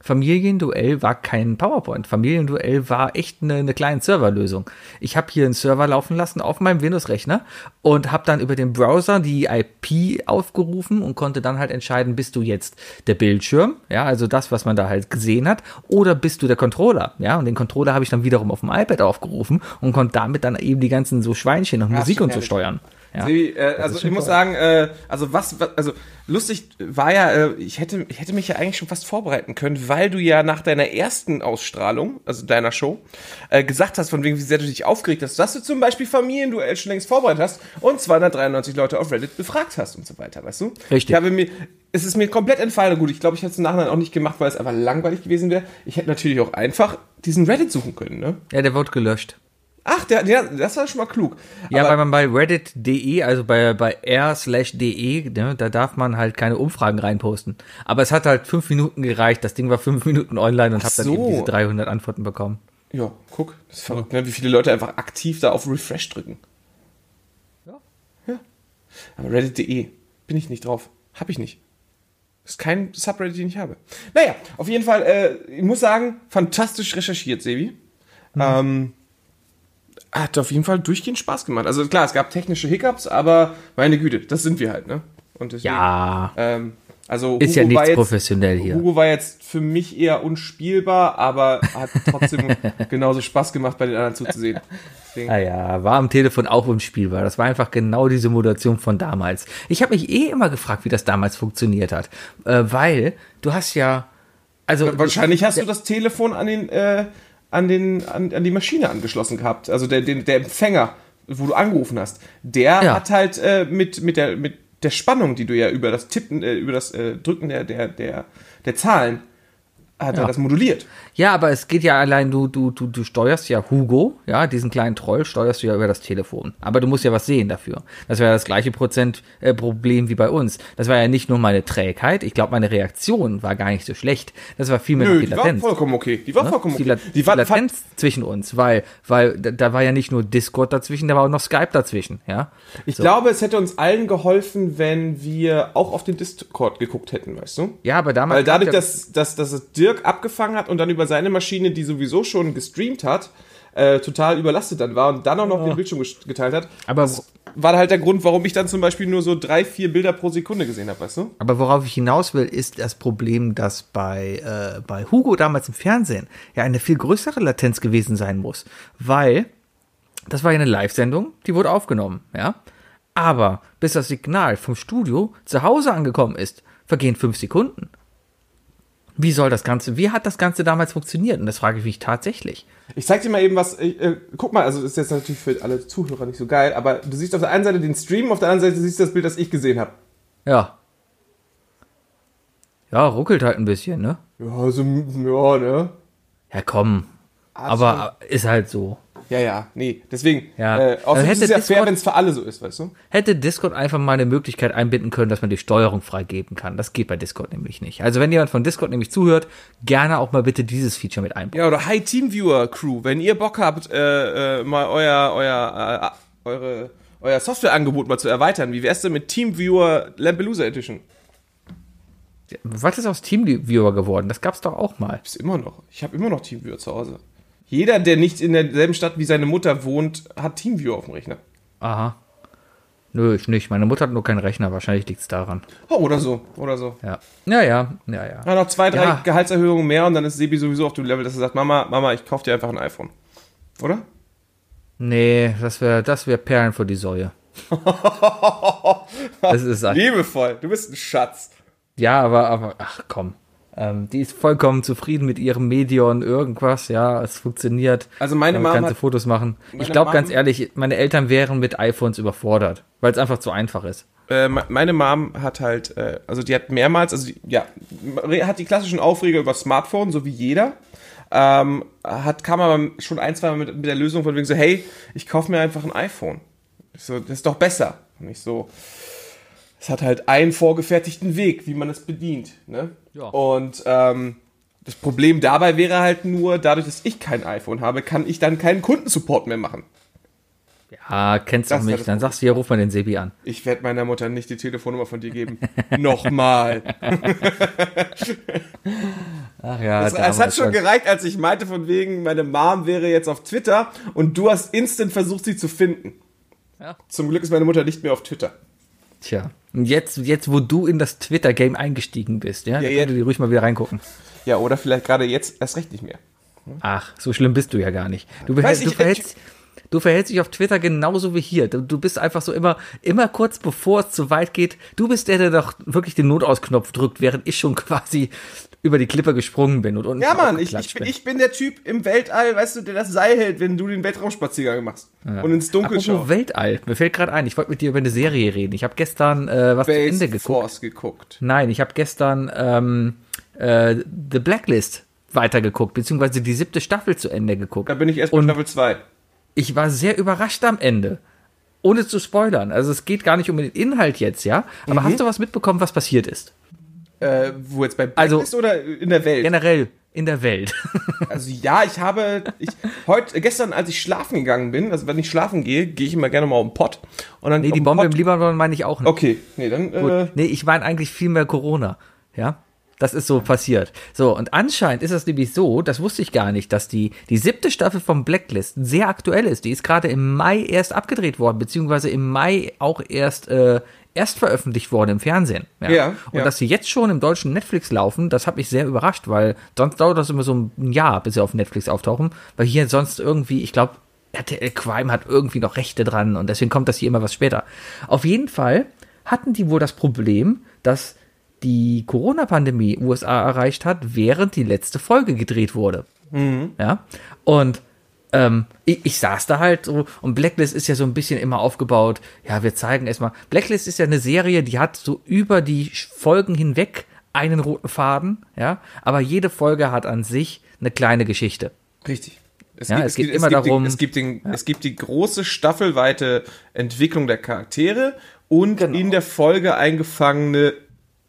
[0.04, 2.06] Familienduell war kein PowerPoint.
[2.06, 4.68] Familienduell war echt eine, eine kleine Serverlösung.
[5.00, 7.40] Ich habe hier einen Server laufen lassen auf meinem Windows-Rechner
[7.80, 12.36] und habe dann über den Browser die IP aufgerufen und konnte dann halt entscheiden, bist
[12.36, 16.42] du jetzt der Bildschirm, ja, also das, was man da halt gesehen hat, oder bist
[16.42, 19.62] du der Controller, ja, und den Controller habe ich dann wiederum auf dem iPad aufgerufen
[19.80, 22.80] und konnte damit dann eben die ganzen so Schweinchen und Musik und so steuern.
[23.14, 23.26] Ja.
[23.26, 24.34] Sebi, äh, also ich muss toll.
[24.34, 25.92] sagen, äh, also was, was, also
[26.26, 29.88] lustig war ja, äh, ich hätte, ich hätte mich ja eigentlich schon fast vorbereiten können,
[29.88, 33.00] weil du ja nach deiner ersten Ausstrahlung, also deiner Show,
[33.50, 36.06] äh, gesagt hast, von wegen, wie sehr du dich aufgeregt hast, dass du zum Beispiel
[36.06, 40.42] Familienduell schon längst vorbereitet hast und 293 Leute auf Reddit befragt hast und so weiter,
[40.42, 40.74] weißt du?
[40.90, 41.10] Richtig.
[41.10, 41.46] Ich habe mir,
[41.92, 42.98] es ist mir komplett entfallen.
[42.98, 45.22] Gut, ich glaube, ich hätte es im Nachhinein auch nicht gemacht, weil es einfach langweilig
[45.22, 45.62] gewesen wäre.
[45.84, 48.36] Ich hätte natürlich auch einfach diesen Reddit suchen können, ne?
[48.52, 49.36] Ja, der wird gelöscht.
[49.86, 51.36] Ach, der, der, das war schon mal klug.
[51.70, 55.96] Ja, Aber- weil man bei reddit.de, also bei, bei r slash de, ne, da darf
[55.96, 57.56] man halt keine Umfragen reinposten.
[57.84, 59.44] Aber es hat halt fünf Minuten gereicht.
[59.44, 61.12] Das Ding war fünf Minuten online und Ach habe dann so.
[61.14, 62.58] eben diese 300 Antworten bekommen.
[62.92, 64.24] Ja, guck, das ist verrückt, ne?
[64.26, 66.38] wie viele Leute einfach aktiv da auf Refresh drücken.
[67.66, 67.74] Ja.
[68.26, 68.40] Ja.
[69.16, 69.88] Aber Reddit.de
[70.26, 70.88] bin ich nicht drauf.
[71.12, 71.60] Hab ich nicht.
[72.46, 73.76] Ist kein Subreddit, den ich habe.
[74.14, 77.76] Naja, auf jeden Fall, äh, ich muss sagen, fantastisch recherchiert, Sebi.
[78.38, 78.92] Ähm,
[80.14, 81.66] hat auf jeden Fall durchgehend Spaß gemacht.
[81.66, 85.02] Also klar, es gab technische Hiccups, aber meine Güte, das sind wir halt, ne?
[85.38, 86.74] Und deswegen, Ja, Ähm,
[87.08, 88.74] also ist ja Hugo war nichts jetzt- professionell hier.
[88.76, 92.46] Hugo war jetzt für mich eher unspielbar, aber hat trotzdem
[92.88, 94.60] genauso Spaß gemacht, bei den anderen zuzusehen.
[95.08, 97.22] Deswegen, Ah ja, war am Telefon auch unspielbar.
[97.22, 99.44] Das war einfach genau die Simulation von damals.
[99.68, 102.08] Ich habe mich eh immer gefragt, wie das damals funktioniert hat.
[102.44, 104.06] Äh, weil du hast ja.
[104.66, 107.04] Also Wahrscheinlich hast du das Telefon an den, äh,
[107.54, 109.70] an den, an, an die Maschine angeschlossen gehabt.
[109.70, 110.94] Also der, den, der Empfänger,
[111.26, 112.94] wo du angerufen hast, der Ja.
[112.96, 116.42] hat halt äh, mit, mit der, mit der Spannung, die du ja über das Tippen,
[116.42, 118.24] äh, über das äh, Drücken der, der, der,
[118.64, 119.20] der Zahlen,
[120.06, 120.26] hat er Ja.
[120.28, 120.86] das moduliert.
[121.14, 124.70] Ja, aber es geht ja allein, du, du, du, du steuerst ja Hugo, ja, diesen
[124.70, 126.54] kleinen Troll steuerst du ja über das Telefon.
[126.60, 127.82] Aber du musst ja was sehen dafür.
[128.08, 130.58] Das wäre das gleiche Prozent äh, Problem wie bei uns.
[130.76, 133.94] Das war ja nicht nur meine Trägheit, ich glaube, meine Reaktion war gar nicht so
[133.94, 134.32] schlecht.
[134.58, 135.60] Das war vielmehr Nö, die die war Latenz.
[135.62, 136.16] vollkommen okay.
[136.26, 136.50] Die war ne?
[136.50, 137.00] vollkommen die, okay.
[137.04, 140.22] La Die war, die Latenz zwischen uns, weil, weil da, da war ja nicht nur
[140.24, 142.50] Discord dazwischen, da war auch noch Skype dazwischen, ja.
[142.86, 143.02] Ich So.
[143.04, 147.58] glaube, es hätte uns allen geholfen, wenn wir auch auf den Discord geguckt hätten, weißt
[147.58, 147.78] du?
[147.84, 148.38] Ja, aber damals.
[148.38, 151.70] Weil dadurch, ja, dass, dass, dass es Dirk abgefangen hat und dann über seine Maschine,
[151.70, 153.30] die sowieso schon gestreamt hat,
[153.74, 157.10] äh, total überlastet dann war und dann auch noch den Bildschirm geteilt hat, Aber,
[157.56, 160.28] war halt der Grund, warum ich dann zum Beispiel nur so drei, vier Bilder pro
[160.28, 161.30] Sekunde gesehen habe, weißt du?
[161.38, 165.74] aber worauf ich hinaus will, ist das Problem, dass bei, äh, bei Hugo damals im
[165.74, 168.64] Fernsehen ja eine viel größere Latenz gewesen sein muss.
[168.98, 169.46] Weil
[170.28, 172.54] das war ja eine Live-Sendung, die wurde aufgenommen, ja.
[173.14, 177.88] Aber bis das Signal vom Studio zu Hause angekommen ist, vergehen fünf Sekunden.
[179.16, 181.38] Wie soll das Ganze, wie hat das Ganze damals funktioniert?
[181.38, 182.66] Und das frage ich mich tatsächlich.
[182.96, 183.74] Ich zeig dir mal eben was.
[183.78, 186.94] Äh, guck mal, also das ist jetzt natürlich für alle Zuhörer nicht so geil, aber
[186.96, 189.12] du siehst auf der einen Seite den Stream, auf der anderen Seite siehst du das
[189.12, 189.92] Bild, das ich gesehen habe.
[190.44, 190.78] Ja.
[192.90, 194.18] Ja, ruckelt halt ein bisschen, ne?
[194.38, 195.88] Ja, so, ja, ne?
[196.52, 197.06] Ja, komm.
[197.54, 198.98] Aber ist halt so.
[199.30, 200.02] Ja, ja, nee.
[200.10, 200.78] Deswegen, Ja.
[200.78, 202.60] äh, außerdem Dann ist es hätte ja fair, Discord- wenn es für alle so ist,
[202.62, 202.90] weißt du?
[203.08, 206.76] Hätte Discord einfach mal eine Möglichkeit einbinden können, dass man die Steuerung freigeben kann.
[206.76, 208.02] Das geht bei Discord nämlich nicht.
[208.02, 209.46] Also wenn jemand von Discord nämlich zuhört,
[209.84, 211.58] gerne auch mal bitte dieses Feature mit einbauen.
[211.58, 216.12] Ja, oder Hi Teamviewer Crew, wenn ihr Bock habt, äh, äh, mal euer, euer,
[216.44, 216.90] äh, eure,
[217.22, 221.00] euer Softwareangebot mal zu erweitern, wie wär's denn mit Teamviewer Lampelusa Edition?
[222.62, 224.28] Was ist aus Teamviewer geworden?
[224.28, 225.20] Das gab's doch auch mal.
[225.24, 225.82] Ist immer noch.
[225.90, 227.18] Ich habe immer noch Teamviewer zu Hause.
[227.66, 231.38] Jeder, der nicht in derselben Stadt wie seine Mutter wohnt, hat Teamviewer auf dem Rechner.
[231.80, 232.16] Aha.
[233.12, 233.70] Nö, ich nicht.
[233.70, 234.72] Meine Mutter hat nur keinen Rechner.
[234.72, 235.62] Wahrscheinlich liegt's daran.
[235.88, 236.96] Oh, oder so, oder so.
[237.00, 237.20] Ja.
[237.46, 238.40] Ja, ja, ja, ja.
[238.44, 239.20] Ja, noch zwei, drei Ja.
[239.22, 242.12] Gehaltserhöhungen mehr und dann ist Sebi sowieso auf dem Level, dass er sagt, Mama, Mama,
[242.12, 243.10] ich kauf dir einfach ein iPhone.
[243.80, 243.98] Oder?
[244.98, 247.30] Nee, das wäre das wär Perlen vor die Säue.
[249.40, 251.50] das ist Liebevoll, du bist ein Schatz.
[251.96, 253.34] Ja, aber, aber, ach komm.
[253.76, 258.08] Ähm, die ist vollkommen zufrieden mit ihrem Medion, irgendwas, ja, es funktioniert.
[258.20, 259.56] Also meine Mom kannst du Fotos machen.
[259.72, 263.82] Ich glaube ganz ehrlich, meine Eltern wären mit iPhones überfordert, weil es einfach zu einfach
[263.84, 264.06] ist.
[264.30, 267.64] Äh, me- meine Mom hat halt, äh, also die hat mehrmals, also die, ja,
[268.46, 270.74] hat die klassischen Aufreger über Smartphone, so wie jeder.
[271.32, 274.54] Ähm, hat, kam aber schon ein, zwei Mal mit, mit der Lösung von wegen so,
[274.54, 276.40] hey, ich kaufe mir einfach ein iPhone.
[276.94, 277.98] Ich so, das ist doch besser.
[278.20, 278.68] Und ich so,
[279.84, 282.52] es hat halt einen vorgefertigten Weg, wie man es bedient.
[282.66, 282.92] Ne?
[283.12, 283.24] Ja.
[283.24, 284.36] Und ähm,
[284.82, 288.56] das Problem dabei wäre halt nur, dadurch, dass ich kein iPhone habe, kann ich dann
[288.56, 289.84] keinen Kundensupport mehr machen.
[291.10, 291.98] Ja, kennst du Das nicht.
[291.98, 293.32] das Dann sagst du, hier, ruf mal den Sebi an.
[293.44, 295.58] Ich werde meiner Mutter nicht die Telefonnummer von dir geben.
[295.98, 296.82] Nochmal.
[299.60, 303.08] Ach ja, Es, es hat schon gereicht, als ich meinte, von wegen, meine Mom wäre
[303.08, 306.14] jetzt auf Twitter und du hast instant versucht, sie zu finden.
[306.80, 306.96] Ja.
[307.08, 308.54] Zum Glück ist meine Mutter nicht mehr auf Twitter.
[309.20, 309.50] Tja.
[309.74, 313.20] Und jetzt, jetzt, wo du in das Twitter-Game eingestiegen bist, ja, Ja, ja, du die
[313.20, 314.00] ruhig mal wieder reingucken.
[314.46, 316.18] Ja, oder vielleicht gerade jetzt erst recht nicht mehr.
[316.80, 318.28] Ach, so schlimm bist du ja gar nicht.
[318.46, 319.36] Du, behält, Weiß du, verhältst,
[319.90, 321.68] du verhältst dich auf Twitter genauso wie hier.
[321.68, 324.78] Du, du bist einfach so immer, immer kurz bevor es zu weit geht.
[324.96, 328.30] Du bist der, der doch wirklich den Notausknopf drückt, während ich schon quasi
[328.84, 331.50] über die Klippe gesprungen bin und unten Ja, Mann, ich, ich, bin, ich bin der
[331.50, 335.08] Typ im Weltall, weißt du, der das Seil hält, wenn du den Weltraumspaziergang machst.
[335.24, 336.28] Und ins Dunkel Apropos schaust.
[336.28, 338.74] Weltall, mir fällt gerade ein, ich wollte mit dir über eine Serie reden.
[338.74, 340.42] Ich habe gestern äh, was zu Ende geguckt.
[340.42, 341.38] Force geguckt.
[341.40, 343.14] Nein, ich habe gestern ähm,
[343.58, 343.96] äh,
[344.30, 347.88] The Blacklist weitergeguckt, beziehungsweise die siebte Staffel zu Ende geguckt.
[347.88, 348.96] Da bin ich erst bei Und- Staffel 2.
[349.54, 351.18] ich war sehr überrascht am Ende.
[351.80, 352.70] Ohne zu spoilern.
[352.70, 354.64] Also es geht gar nicht um den Inhalt jetzt, ja.
[354.86, 355.04] Aber Mhm.
[355.04, 356.52] hast du was mitbekommen, was passiert ist?
[357.20, 359.42] Äh, wo jetzt bei Also- Blacklist oder in der Welt?
[359.44, 360.72] Generell in der Welt.
[361.30, 362.68] Also ja, ich habe ich
[363.06, 366.28] heute gestern, als ich schlafen gegangen bin, also wenn ich schlafen gehe, gehe ich immer
[366.28, 367.00] gerne mal um den Pott
[367.40, 369.08] und dann nee, die Bombe Pott- im Libanon meine ich auch nicht.
[369.08, 370.10] Okay, nee, dann Gut.
[370.10, 371.98] äh, Nee, ich meine eigentlich viel mehr Corona.
[372.36, 372.62] Ja.
[373.00, 373.92] Das ist so passiert.
[374.12, 377.38] So, und anscheinend ist es nämlich so, das wusste ich gar nicht, dass die, die
[377.38, 379.64] siebte Staffel vom Blacklist sehr aktuell ist.
[379.64, 383.80] Die ist gerade im Mai erst abgedreht worden, beziehungsweise im Mai auch erst, äh,
[384.14, 385.66] erst veröffentlicht worden im Fernsehen.
[385.80, 386.44] Ja, Und ja.
[386.44, 390.00] dass sie jetzt schon im deutschen Netflix laufen, das hat mich sehr überrascht, weil sonst
[390.00, 393.62] dauert das immer so ein Jahr, bis sie auf Netflix auftauchen, weil hier sonst irgendwie,
[393.62, 393.96] ich glaube,
[394.32, 397.64] RTL Crime hat irgendwie noch Rechte dran und deswegen kommt das hier immer was später.
[398.08, 398.86] Auf jeden Fall
[399.24, 401.16] hatten die wohl das Problem, dass
[401.62, 406.04] die Corona-Pandemie USA erreicht hat, während die letzte Folge gedreht wurde.
[406.78, 407.04] Ja.
[407.44, 407.80] Und
[408.34, 411.58] ähm, ich, ich saß da halt so und Blacklist ist ja so ein bisschen immer
[411.60, 412.20] aufgebaut.
[412.46, 413.32] Ja, wir zeigen erstmal.
[413.50, 418.44] Blacklist ist ja eine Serie, die hat so über die Folgen hinweg einen roten Faden,
[418.56, 421.70] ja, aber jede Folge hat an sich eine kleine Geschichte.
[422.06, 422.40] richtig.
[422.76, 425.44] Es Ja, es geht immer gibt darum- Den, es, gibt den, es gibt die große
[425.44, 426.42] staffelweite
[426.74, 428.14] Entwicklung der Charaktere
[428.48, 428.98] und Genau.
[428.98, 430.74] in der Folge eingefangene,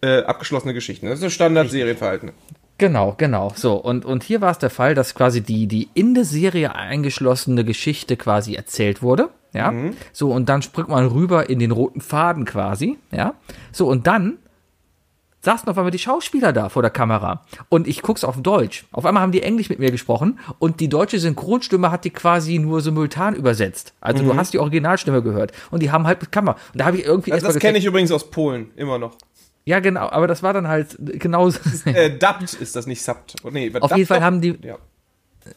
[0.01, 1.05] äh, abgeschlossene Geschichten.
[1.05, 2.31] Das ist das Standard-Serienverhalten.
[2.77, 3.53] Genau, genau.
[3.55, 6.75] So, und, und hier war es der Fall, dass quasi die, die in der Serie
[6.75, 9.29] eingeschlossene Geschichte quasi erzählt wurde.
[9.53, 9.73] Ja.
[10.11, 12.97] So, und dann springt man rüber in den roten Faden quasi.
[13.11, 13.35] Ja.
[13.71, 14.37] So, und dann
[15.45, 17.45] saßen auf einmal die Schauspieler da vor der Kamera.
[17.69, 18.85] Und ich guck's auf Deutsch.
[18.91, 22.59] Auf einmal haben die Englisch mit mir gesprochen und die deutsche Synchronstimme hat die quasi
[22.59, 23.93] nur simultan übersetzt.
[24.01, 25.53] Also du hast die Originalstimme gehört.
[25.71, 26.57] Und die haben halt mit Kamera.
[26.73, 29.15] Und da habe ich irgendwie Also das kenne ich übrigens aus Polen, immer noch.
[29.65, 31.59] Ja, genau, aber das war dann halt genauso.
[31.85, 33.35] Äh, dubbed ist das nicht subbed.
[33.43, 34.77] Oh, nee, Auf jeden Fall haben die, Ja.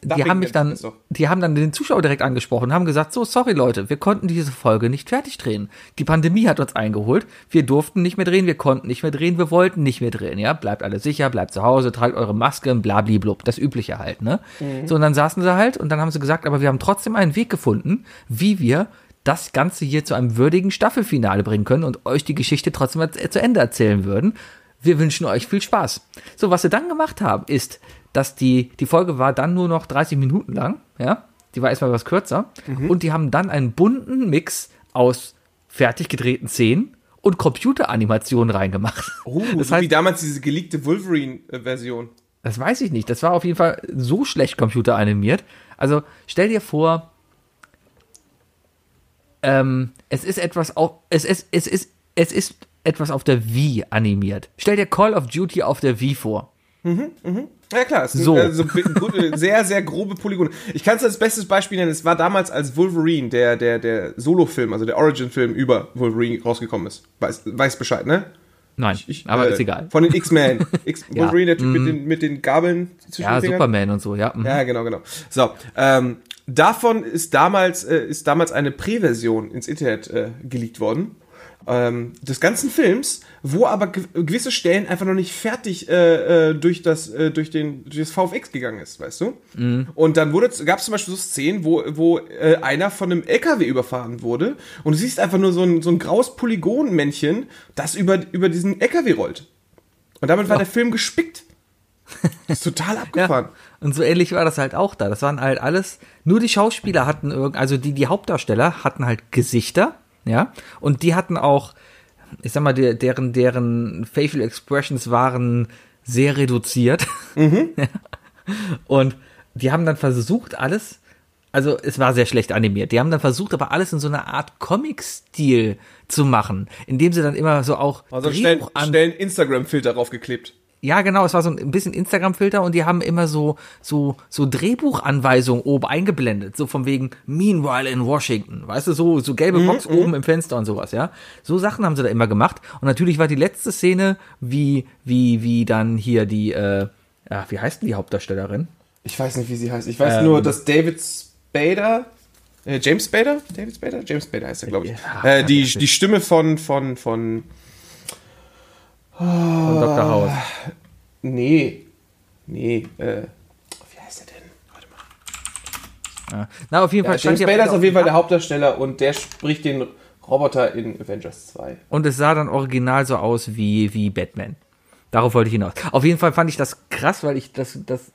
[0.03, 0.75] die haben mich dann,
[1.09, 4.51] die haben dann den Zuschauer direkt angesprochen, haben gesagt, so, sorry Leute, wir konnten diese
[4.51, 5.69] Folge nicht fertig drehen.
[5.99, 9.37] Die Pandemie hat uns eingeholt, wir durften nicht mehr drehen, wir konnten nicht mehr drehen,
[9.37, 12.81] wir wollten nicht mehr drehen, ja, bleibt alle sicher, bleibt zu Hause, tragt eure Masken,
[12.81, 14.39] blablablub, das Übliche halt, ne.
[14.85, 17.15] So, und dann saßen sie halt und dann haben sie gesagt, aber wir haben trotzdem
[17.15, 18.87] einen Weg gefunden, wie wir
[19.23, 23.41] das Ganze hier zu einem würdigen Staffelfinale bringen können und euch die Geschichte trotzdem zu
[23.41, 24.33] Ende erzählen würden.
[24.81, 26.07] Wir wünschen euch viel Spaß.
[26.35, 27.79] So, was sie dann gemacht haben, ist,
[28.13, 31.25] dass die, die Folge war dann nur noch 30 Minuten lang, ja.
[31.55, 32.51] Die war erstmal was kürzer.
[32.87, 35.33] Und die haben dann einen bunten Mix aus
[35.67, 39.11] fertig gedrehten Szenen und Computeranimationen reingemacht.
[39.25, 42.09] Oh, das so wie heißt, damals diese geleakte Wolverine-Version.
[42.43, 43.09] das weiß ich nicht.
[43.09, 45.43] Das war auf jeden Fall so schlecht computeranimiert.
[45.75, 47.11] Also stell dir vor,
[49.43, 53.85] ähm, es ist etwas auf, es ist, es ist, es ist etwas auf der Wii
[53.89, 54.49] animiert.
[54.57, 56.51] Stell dir Call of Duty auf der Wii vor.
[57.71, 58.37] Ja klar, es sind So.
[58.51, 60.49] so bi- gut, äh, sehr, sehr grobe Polygone.
[60.73, 64.13] Ich kann es als bestes Beispiel nennen, es war damals, als Wolverine, der, der, der
[64.17, 67.03] Solo-Film, also der Origin-Film über Wolverine rausgekommen ist.
[67.19, 68.25] Weiß, weiß Bescheid, ne?
[68.77, 69.87] Nein, Ich, aber äh, ist egal.
[69.91, 70.65] Von den X-Men.
[70.85, 71.23] X Ja.
[71.23, 73.51] Wolverine, der Typ mit, den, mit den Gabeln zwischen Ja, den.
[73.51, 74.31] Superman und so, ja.
[74.35, 74.45] mhm.
[74.45, 75.01] Ja, genau, genau.
[75.29, 76.17] So, ähm,
[76.55, 81.15] davon ist damals, äh, ist damals eine Präversion ins Internet äh, geleakt worden.
[81.67, 86.55] Ähm, des ganzen Films, wo aber ge gewisse Stellen einfach noch nicht fertig äh, äh,
[86.55, 89.37] durch, das, äh, durch, den, durch das VFX gegangen ist, weißt du?
[89.93, 93.65] Und dann gab es zum Beispiel so Szenen, wo, wo äh, einer von einem LKW
[93.65, 98.21] überfahren wurde und du siehst einfach nur so ein, so ein graues Polygonmännchen, das über,
[98.31, 99.45] über diesen LKW rollt.
[100.21, 101.43] Und damit war der Film gespickt.
[102.47, 103.45] Das ist total abgefahren.
[103.45, 103.85] Ja.
[103.85, 105.09] Und so ähnlich war das halt auch da.
[105.09, 109.31] Das waren halt alles, nur die Schauspieler hatten irgend, also die, die Hauptdarsteller hatten halt
[109.31, 109.95] Gesichter,
[110.25, 111.73] ja, und die hatten auch,
[112.41, 115.67] ich sag mal, der, deren, deren Facial Expressions waren
[116.03, 117.07] sehr reduziert.
[117.35, 117.87] Ja.
[118.87, 119.15] Und
[119.53, 120.99] die haben dann versucht, alles,
[121.51, 122.91] also es war sehr schlecht animiert.
[122.91, 127.21] Die haben dann versucht, aber alles in so einer Art Comic-Stil zu machen, indem sie
[127.21, 130.53] dann immer so auch Also schnell, schnell einen Instagram-Filter draufgeklebt.
[130.81, 134.45] Ja, genau, es war so ein bisschen Instagram-Filter und die haben immer so, so, so
[134.45, 139.85] Drehbuchanweisungen oben eingeblendet, so von wegen Meanwhile in Washington, weißt du, so, so gelbe Box
[139.87, 141.11] oben im Fenster und sowas, ja.
[141.43, 145.43] So Sachen haben sie da immer gemacht und natürlich war die letzte Szene, wie, wie,
[145.43, 146.87] wie dann hier die, äh,
[147.29, 148.67] ja, wie heißt denn die Hauptdarstellerin?
[149.03, 149.87] Ich weiß nicht, wie sie heißt.
[149.87, 150.25] Ich weiß Ähm.
[150.25, 152.05] nur, dass David Spader,
[152.65, 153.41] äh, James Spader?
[153.55, 154.01] David Spader?
[154.05, 154.93] James Spader heißt er, glaube ich.
[155.23, 157.43] Ja, äh, die, die Stimme von, von, von,
[159.19, 160.09] Von Dr.
[160.09, 160.31] House.
[161.23, 161.85] nee,
[162.47, 163.23] nee, äh,
[163.91, 164.49] wie heißt er denn?
[164.71, 164.87] Warte
[166.31, 166.39] mal.
[166.39, 166.47] Ja.
[166.71, 169.11] Na, auf jeden Fall Ja, James Spader ist auf jeden Fall der Hauptdarsteller und der
[169.11, 169.87] spricht den
[170.25, 171.75] Roboter in Avengers 2.
[171.89, 174.55] Und es sah dann original so aus wie, wie Batman.
[175.11, 175.73] Darauf wollte ich hinaus.
[175.91, 178.13] Auf jeden Fall fand ich das krass, weil ich das, das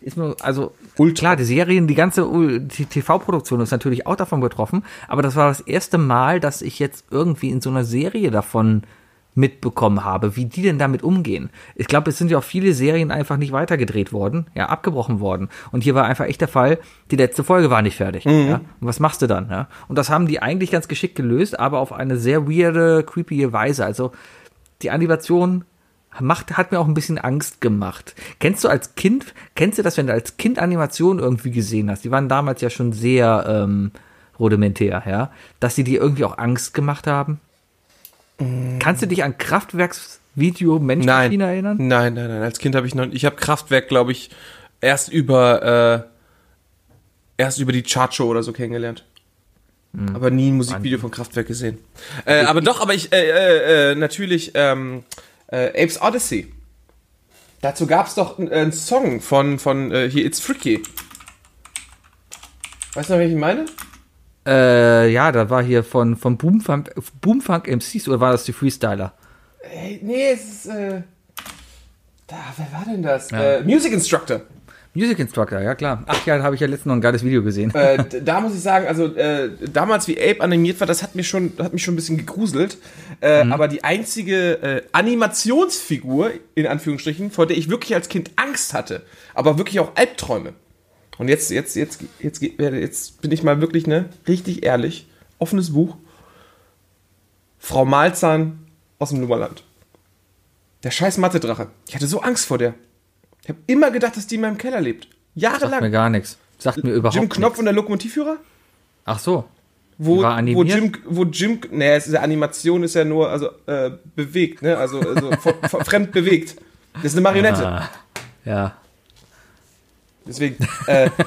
[0.00, 0.72] ist mir, also,
[1.14, 2.26] klar, die Serien, die ganze
[2.68, 7.04] TV-Produktion ist natürlich auch davon betroffen, aber das war das erste Mal, dass ich jetzt
[7.12, 8.82] irgendwie in so einer Serie davon
[9.34, 11.50] mitbekommen habe, wie die denn damit umgehen.
[11.74, 15.48] Ich glaube, es sind ja auch viele Serien einfach nicht weitergedreht worden, ja, abgebrochen worden.
[15.70, 16.78] Und hier war einfach echt der Fall,
[17.10, 18.24] die letzte Folge war nicht fertig.
[18.24, 18.56] Ja?
[18.80, 19.48] Und was machst du dann?
[19.50, 19.68] Ja?
[19.88, 23.84] Und das haben die eigentlich ganz geschickt gelöst, aber auf eine sehr weirde, creepy Weise.
[23.84, 24.12] Also
[24.82, 25.64] die Animation
[26.20, 28.14] macht, hat mir auch ein bisschen Angst gemacht.
[28.38, 32.04] Kennst du als Kind, kennst du das, wenn du als Kind Animationen irgendwie gesehen hast?
[32.04, 33.92] Die waren damals ja schon sehr ähm,
[34.38, 37.40] rudimentär, ja, dass sie dir irgendwie auch Angst gemacht haben?
[38.78, 41.76] Kannst du dich an Kraftwerks Video Menschmaschine erinnern?
[41.80, 42.42] Nein, nein, nein.
[42.42, 44.30] Als Kind habe ich noch, ich habe Kraftwerk, glaube ich,
[44.80, 46.08] erst über,
[47.38, 49.04] äh, erst über die Chartshow oder so kennengelernt.
[50.14, 51.76] Aber nie ein Musikvideo von Kraftwerk gesehen.
[52.24, 55.04] Äh, aber doch, aber ich, äh, äh, äh, natürlich, ähm,
[55.48, 56.50] äh, Apes Odyssey.
[57.60, 60.82] Dazu gab es doch einen, einen Song von, von äh, hier, It's Freaky.
[62.94, 63.66] Weißt du noch, welchen ich meine?
[64.46, 69.12] Äh, ja, da war hier von, von Boomfunk, Boomfunk MCs oder war das die Freestyler?
[69.60, 71.02] Ey, nee, es ist, äh,
[72.26, 73.30] da, wer war denn das?
[73.30, 74.40] Äh, Music Instructor.
[74.94, 76.02] Music Instructor, ja klar.
[76.06, 77.74] Ach ja, da habe ich ja letztens noch ein geiles Video gesehen.
[77.74, 81.24] äh, da muss ich sagen, also äh, damals wie Ape animiert war, das hat mir
[81.24, 82.76] schon, hat mich schon ein bisschen gegruselt.
[83.20, 88.74] Äh, Aber die einzige äh, Animationsfigur, in Anführungsstrichen, vor der ich wirklich als Kind Angst
[88.74, 89.02] hatte,
[89.34, 90.52] aber wirklich auch Albträume.
[91.18, 95.06] Und jetzt, jetzt, jetzt, jetzt, jetzt, jetzt bin ich mal wirklich, ne, richtig ehrlich,
[95.38, 95.96] offenes Buch.
[97.58, 98.66] Frau Malzahn
[98.98, 99.62] aus dem Nummerland.
[100.82, 101.68] Der scheiß Mathe-Drache.
[101.88, 102.74] Ich hatte so Angst vor der.
[103.42, 105.04] Ich habe immer gedacht, dass die in meinem Keller lebt.
[105.04, 105.92] Sagt mir Jahrelang.
[105.92, 106.38] gar nichts.
[106.58, 107.58] Sagt mir überhaupt Jim Knopf nichts.
[107.58, 108.36] und der Lokomotivführer?
[109.04, 109.44] Ach so.
[109.98, 110.68] wo, War wo animiert?
[110.68, 114.76] Jim, wo Jim, nee, es ist ja Animation ist ja nur, also äh, bewegt, ne,
[114.76, 115.30] also, also
[115.84, 116.56] fremd bewegt.
[116.94, 117.66] Das ist eine Marionette.
[117.66, 117.90] Ah,
[118.44, 118.76] ja.
[120.26, 120.56] Deswegen,
[120.86, 121.10] äh,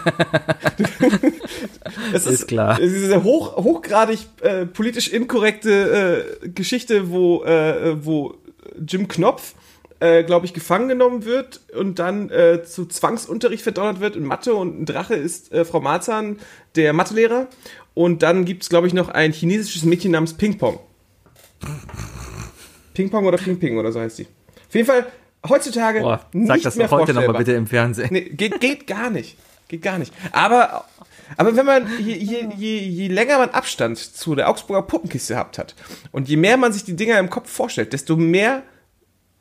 [2.14, 2.80] es Ist klar.
[2.80, 8.36] Es ist eine hoch, hochgradig äh, politisch inkorrekte äh, Geschichte, wo, äh, wo
[8.86, 9.54] Jim Knopf,
[10.00, 14.54] äh, glaube ich, gefangen genommen wird und dann äh, zu Zwangsunterricht verdonnert wird in Mathe
[14.54, 16.38] und ein Drache ist Frau Marzahn,
[16.76, 17.48] der Mathelehrer.
[17.94, 20.80] Und dann gibt es, glaube ich, noch ein chinesisches Mädchen namens Ping Pong.
[22.94, 24.28] Ping Pong oder Ping Ping oder so heißt sie.
[24.68, 25.06] Auf jeden Fall
[25.50, 28.10] heutzutage Boah, sag das mehr heute nochmal bitte im Fernsehen.
[28.12, 29.38] Nee, geht, geht gar nicht.
[29.68, 30.14] Geht gar nicht.
[30.32, 30.86] Aber,
[31.38, 35.58] aber wenn man, je, je, je, je länger man Abstand zu der Augsburger Puppenkiste gehabt
[35.58, 35.76] hat
[36.12, 38.64] und je mehr man sich die Dinger im Kopf vorstellt, desto mehr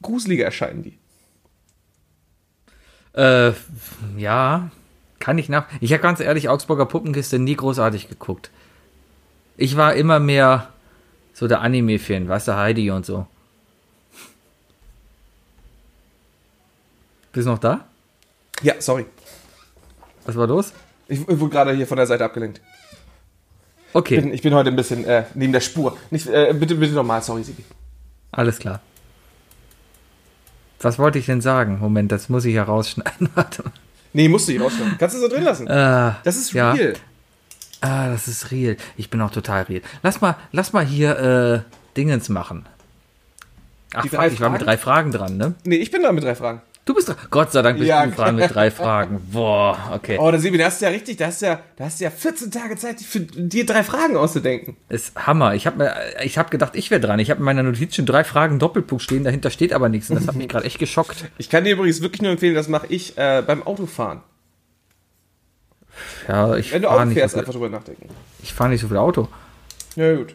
[0.03, 0.99] gruseliger erscheinen die.
[3.15, 3.53] Äh,
[4.17, 4.71] ja,
[5.21, 5.67] kann ich nach.
[5.81, 8.51] Ich habe ganz ehrlich Augsburger Puppenkiste nie großartig geguckt.
[9.57, 10.69] Ich war immer mehr
[11.33, 13.27] so der Anime-Fan, weißt du, Heidi und so.
[17.35, 17.85] Bist du noch da?
[18.63, 19.05] Ja, sorry.
[20.25, 20.73] Was war los?
[21.09, 22.61] Ich, ich wurde gerade hier von der Seite abgelenkt.
[23.93, 25.97] Okay, Ich bin, ich bin heute ein bisschen äh, neben der Spur.
[26.11, 27.65] Nicht, äh, bitte, bitte nochmal, sorry, Sigi.
[28.33, 28.81] alles klar.
[30.81, 31.79] Was wollte ich denn sagen?
[31.81, 33.29] Moment, das muss ich ja rausschneiden.
[33.35, 33.73] Warte mal.
[34.13, 34.97] Nee, musst du ihn rausschneiden.
[34.99, 35.67] Kannst du so drin lassen.
[35.67, 36.73] Äh, das ist ja.
[36.73, 36.95] real.
[37.81, 38.77] Ah, das ist real.
[38.97, 39.83] Ich bin auch total real.
[40.03, 41.61] Lass mal, lass mal hier äh,
[41.97, 42.67] Dingens machen.
[43.95, 45.55] Ach, Die fuck, ich war mit drei Fragen dran, ne?
[45.65, 46.63] Nee, ich bin da mit drei Fragen.
[46.87, 47.17] Du bist dran.
[47.31, 48.05] Gott sei Dank bist Ja.
[48.05, 49.19] du dran mit drei Fragen.
[49.33, 50.19] Boah, okay.
[50.21, 52.05] Oh, da Sebi, da hast du ja richtig, da hast du ja, da hast du
[52.05, 54.77] ja 14 Tage Zeit, für dir drei Fragen auszudenken.
[54.91, 55.55] Ist Hammer.
[55.55, 57.19] Ich habe mir, ich habe gedacht, ich wäre dran.
[57.21, 59.25] Ich habe in meiner Notiz schon drei Fragen Doppelpunkt stehen.
[59.25, 60.11] Dahinter steht aber nichts.
[60.11, 61.25] Und das hat mich gerade echt geschockt.
[61.39, 64.21] Ich kann dir übrigens wirklich nur empfehlen, das mache ich äh, beim Autofahren.
[66.29, 68.09] Ja, ich Wenn du fahre Auto nicht, fährst, so einfach drüber nachdenken.
[68.43, 69.29] ich fahr nicht so viel Auto.
[69.97, 70.35] Ja, gut.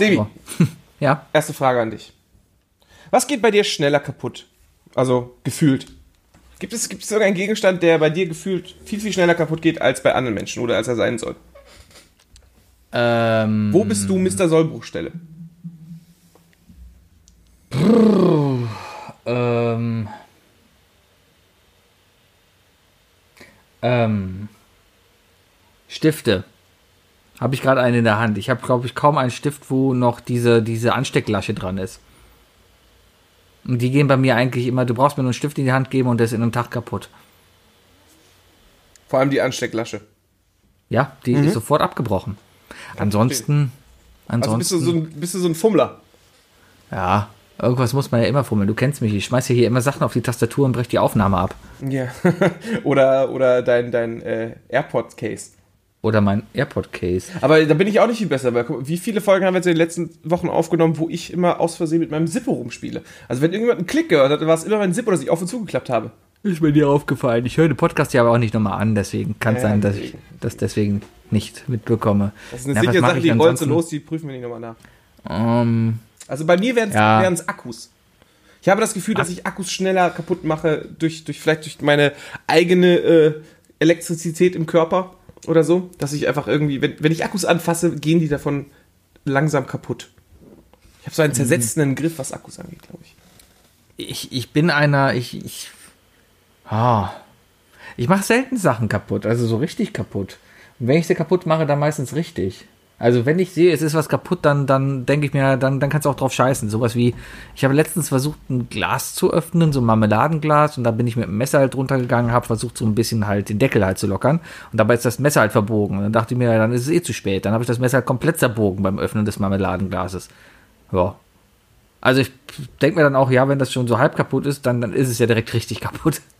[0.00, 0.20] Sebi.
[1.00, 2.12] Ja, erste Frage an dich.
[3.10, 4.46] Was geht bei dir schneller kaputt?
[4.94, 5.86] Also gefühlt.
[6.58, 9.80] Gibt es, gibt es irgendeinen Gegenstand, der bei dir gefühlt viel, viel schneller kaputt geht
[9.80, 11.36] als bei anderen Menschen oder als er sein soll?
[12.92, 14.46] ähm, Wo bist du Mr.
[14.48, 15.12] Sollbruchstelle?
[19.24, 20.08] ähm,
[23.80, 24.48] ähm,
[25.88, 26.44] Stifte.
[27.40, 28.36] Habe ich gerade einen in der Hand.
[28.36, 31.98] Ich habe, glaube ich, kaum einen Stift, wo noch diese, diese Anstecklasche dran ist.
[33.64, 35.72] Und die gehen bei mir eigentlich immer, du brauchst mir nur einen Stift in die
[35.72, 37.08] Hand geben und der ist in einem Tag kaputt.
[39.08, 40.02] Vor allem die Anstecklasche.
[40.88, 42.36] Ja, die ist sofort abgebrochen.
[42.96, 43.72] Ansonsten,
[44.28, 46.00] Also bist ansonsten, du so ein, bist du so ein Fummler.
[46.90, 47.28] ja,
[47.60, 48.68] irgendwas muss man ja immer fummeln.
[48.68, 51.38] Du kennst mich, ich schmeiße hier immer Sachen auf die Tastatur und breche die Aufnahme
[51.38, 51.54] ab.
[51.86, 52.08] Ja.
[52.84, 55.50] oder oder dein, dein äh, AirPod-Case.
[56.02, 57.30] Oder mein AirPod-Case.
[57.42, 59.66] Aber da bin ich auch nicht viel besser, weil wie viele Folgen haben wir jetzt
[59.66, 63.02] in den letzten Wochen aufgenommen, wo ich immer aus Versehen mit meinem Zippo rumspiele?
[63.28, 65.42] Also wenn irgendjemand einen Klick gehört hat, war es immer mein Zippo, das ich auf
[65.42, 66.10] und zugeklappt habe.
[66.42, 67.44] Ist mir dir aufgefallen.
[67.44, 69.82] Ich höre den Podcast ja aber auch nicht nochmal an, deswegen kann es Ja, sein,
[69.82, 70.22] dass ich deswegen.
[70.40, 72.32] das deswegen nicht mitbekomme.
[72.50, 74.60] Das ist eine sichere Sache, ich die rollt so los, die prüfen wir nicht nochmal
[74.60, 74.76] nach.
[75.28, 77.20] Ähm, Also bei mir wären es Ja.
[77.46, 77.90] Akkus.
[78.62, 82.12] Ich habe das Gefühl, dass ich Akkus schneller kaputt mache, durch, durch vielleicht durch meine
[82.46, 83.34] eigene äh,
[83.78, 85.14] Elektrizität im Körper
[85.50, 85.90] oder so.
[85.98, 88.66] Dass ich einfach irgendwie, wenn, wenn ich Akkus anfasse, gehen die davon
[89.24, 90.10] langsam kaputt.
[91.00, 94.08] Ich habe so einen zersetzenden Griff, was Akkus angeht, glaube ich.
[94.08, 95.70] ich, ich bin einer, ich, ich,
[96.66, 97.10] ah,
[97.96, 100.38] ich mache selten Sachen kaputt, also so richtig kaputt.
[100.78, 102.66] Und wenn ich sie kaputt mache, dann meistens richtig.
[103.00, 105.88] Also wenn ich sehe, es ist was kaputt, dann, dann denke ich mir, dann, dann
[105.88, 106.68] kannst du auch drauf scheißen.
[106.68, 107.14] Sowas wie,
[107.56, 111.16] ich habe letztens versucht, ein Glas zu öffnen, so ein Marmeladenglas, und da bin ich
[111.16, 113.96] mit dem Messer halt drunter gegangen, habe versucht, so ein bisschen halt den Deckel halt
[113.96, 114.40] zu lockern.
[114.70, 115.96] Und dabei ist das Messer halt verbogen.
[115.96, 117.46] Und dann dachte ich mir, dann ist es eh zu spät.
[117.46, 120.28] Dann habe ich das Messer halt komplett zerbogen beim Öffnen des Marmeladenglases.
[120.92, 121.14] Ja.
[122.02, 122.30] Also ich
[122.82, 125.08] denke mir dann auch, ja, wenn das schon so halb kaputt ist, dann, dann ist
[125.08, 126.20] es ja direkt richtig kaputt.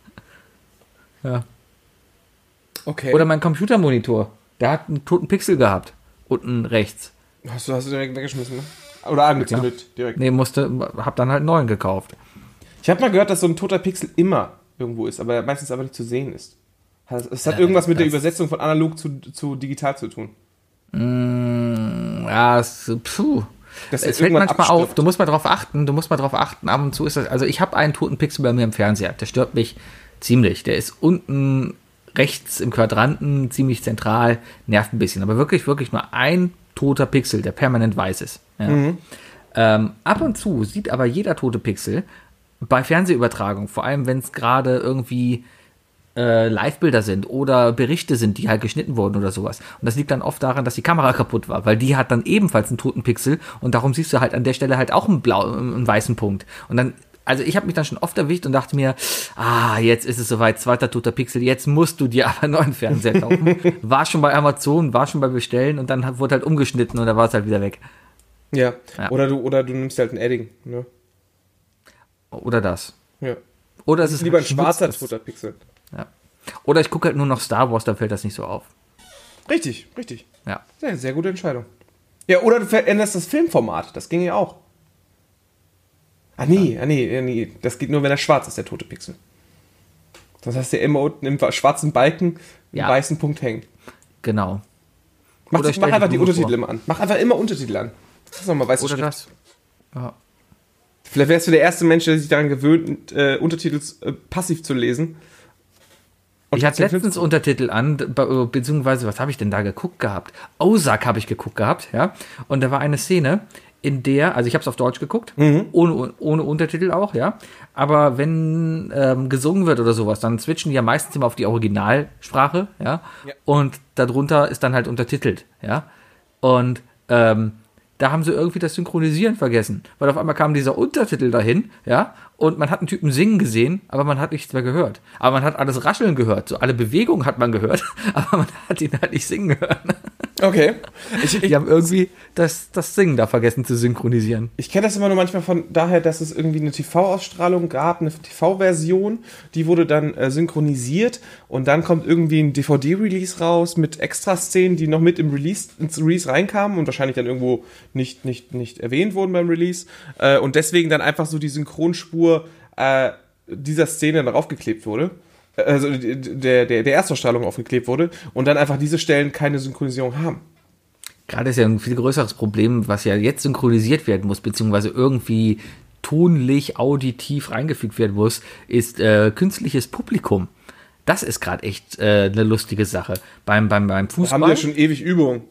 [1.23, 1.43] Ja.
[2.85, 3.13] Okay.
[3.13, 4.31] Oder mein Computermonitor.
[4.59, 5.93] Der hat einen toten Pixel gehabt.
[6.31, 7.11] Unten rechts.
[7.49, 8.63] hast du, hast du direkt weggeschmissen, ne?
[9.09, 10.17] Oder angezündet, direkt.
[10.17, 12.15] Nee, musste, hab dann halt einen neuen gekauft.
[12.81, 15.83] Ich habe mal gehört, dass so ein toter Pixel immer irgendwo ist, aber meistens aber
[15.83, 16.55] nicht zu sehen ist.
[17.31, 20.29] Es hat irgendwas mit der das- Übersetzung von analog zu, zu digital zu tun.
[20.93, 23.43] Mm, ja, es, puh.
[23.91, 24.97] dass Es fällt manchmal auf, abstirbt.
[24.97, 27.27] du musst mal drauf achten, du musst mal drauf achten, ab und zu ist das,
[27.27, 29.75] also ich habe einen toten Pixel bei mir im Fernseher, der stört mich
[30.21, 31.73] ziemlich, der ist unten
[32.15, 37.41] rechts im Quadranten, ziemlich zentral, nervt ein bisschen, aber wirklich, wirklich nur ein toter Pixel,
[37.41, 38.39] der permanent weiß ist.
[38.57, 38.93] Ja.
[39.53, 42.03] Ähm, ab und zu sieht aber jeder tote Pixel
[42.61, 45.43] bei Fernsehübertragung, vor allem wenn es gerade irgendwie
[46.15, 49.59] äh, Live-Bilder sind oder Berichte sind, die halt geschnitten wurden oder sowas.
[49.59, 52.23] Und das liegt dann oft daran, dass die Kamera kaputt war, weil die hat dann
[52.23, 55.21] ebenfalls einen toten Pixel und darum siehst du halt an der Stelle halt auch einen,
[55.21, 56.45] blau, einen weißen Punkt.
[56.69, 56.93] Und dann,
[57.25, 58.95] also ich habe mich dann schon oft erwischt und dachte mir,
[59.35, 62.73] ah, jetzt ist es soweit, zweiter toter Pixel, jetzt musst du dir aber einen neuen
[62.73, 63.57] Fernseher kaufen.
[63.81, 67.15] war schon bei Amazon, war schon bei Bestellen und dann wurde halt umgeschnitten und dann
[67.17, 67.79] war es halt wieder weg.
[68.53, 68.73] Ja.
[68.97, 69.09] Ja.
[69.11, 70.85] Oder du, oder du nimmst halt ein Edding, ne?
[72.31, 72.93] Oder das.
[73.19, 73.35] Ja.
[73.85, 75.55] Oder es ist Lieber ein halt schwarzer schmutzes- toter Pixel.
[75.95, 76.07] Ja.
[76.63, 78.63] Oder ich gucke halt nur noch Star Wars, da fällt das nicht so auf.
[79.49, 80.25] Richtig, richtig.
[80.45, 80.61] Ja.
[80.79, 81.65] Sehr, sehr gute Entscheidung.
[82.27, 83.95] Ja, oder du veränderst das Filmformat.
[83.95, 84.55] Das ging ja auch.
[86.37, 87.51] Ah, nee, ah, nee, ah, nee.
[87.61, 89.15] Das geht nur, wenn er schwarz ist, der tote Pixel.
[90.41, 92.37] Das heißt, der immer unten im schwarzen Balken einen
[92.71, 92.89] Ja.
[92.89, 93.63] weißen Punkt hängen.
[94.23, 94.61] Genau.
[95.51, 96.53] Mach, mach einfach die Untertitel vor.
[96.53, 96.81] immer an.
[96.87, 97.91] Mach einfach immer Untertitel an.
[98.31, 99.07] Das ist nochmal weiße Oder Schrift.
[99.07, 99.27] das.
[99.93, 100.13] Ja.
[101.03, 104.73] Vielleicht wärst du der erste Mensch, der sich daran gewöhnt, äh, Untertitel äh, passiv zu
[104.73, 105.17] lesen.
[106.49, 110.33] Und Ich hatte letztens Untertitel an, be- beziehungsweise, was habe ich denn da geguckt gehabt?
[110.57, 112.13] Ozark habe ich geguckt gehabt, ja.
[112.47, 113.41] Und da war eine Szene,
[113.81, 115.33] in der, also ich habe es auf Deutsch geguckt,
[115.71, 117.37] ohne, ohne Untertitel auch, ja.
[117.73, 121.47] Aber wenn ähm, gesungen wird oder sowas, dann switchen die ja meistens immer auf die
[121.47, 123.01] Originalsprache, ja.
[123.25, 123.33] Ja.
[123.45, 125.85] Und darunter ist dann halt untertitelt, ja.
[126.41, 127.53] Und ähm,
[127.97, 132.13] da haben sie irgendwie das Synchronisieren vergessen, weil auf einmal kam dieser Untertitel dahin, ja,
[132.41, 134.99] und man hat einen Typen singen gesehen, aber man hat nichts mehr gehört.
[135.19, 137.83] Aber man hat alles rascheln gehört, so alle Bewegungen hat man gehört,
[138.15, 139.93] aber man hat ihn halt nicht singen hören.
[140.41, 140.73] Okay.
[141.23, 144.49] Ich, ich, Die haben irgendwie das, das Singen da vergessen zu synchronisieren.
[144.55, 148.11] Ich kenne das immer nur manchmal von daher, dass es irgendwie eine TV-Ausstrahlung gab, eine
[148.11, 149.19] TV-Version,
[149.55, 154.87] die wurde dann äh, synchronisiert und dann kommt irgendwie ein DVD-Release raus mit Extra-Szenen, die
[154.87, 159.13] noch mit im Release, ins Release reinkamen und wahrscheinlich dann irgendwo nicht, nicht, nicht erwähnt
[159.13, 159.85] wurden beim Release
[160.17, 162.30] äh, und deswegen dann einfach so die Synchronspur
[162.77, 163.11] äh,
[163.47, 165.11] dieser Szene darauf geklebt wurde.
[165.55, 170.17] Äh, Also der, der, der Erstausstrahlung aufgeklebt wurde und dann einfach diese Stellen keine Synchronisierung
[170.17, 170.41] haben.
[171.27, 175.59] Gerade ist ja ein viel größeres Problem, was ja jetzt synchronisiert werden muss, beziehungsweise irgendwie
[176.01, 180.47] tonlich, auditiv reingefügt werden muss, ist äh, künstliches Publikum.
[181.05, 183.13] Das ist gerade echt äh, eine lustige Sache.
[183.45, 184.41] Beim, beim, beim Fußball.
[184.41, 185.43] Haben wir schon ewig Übung.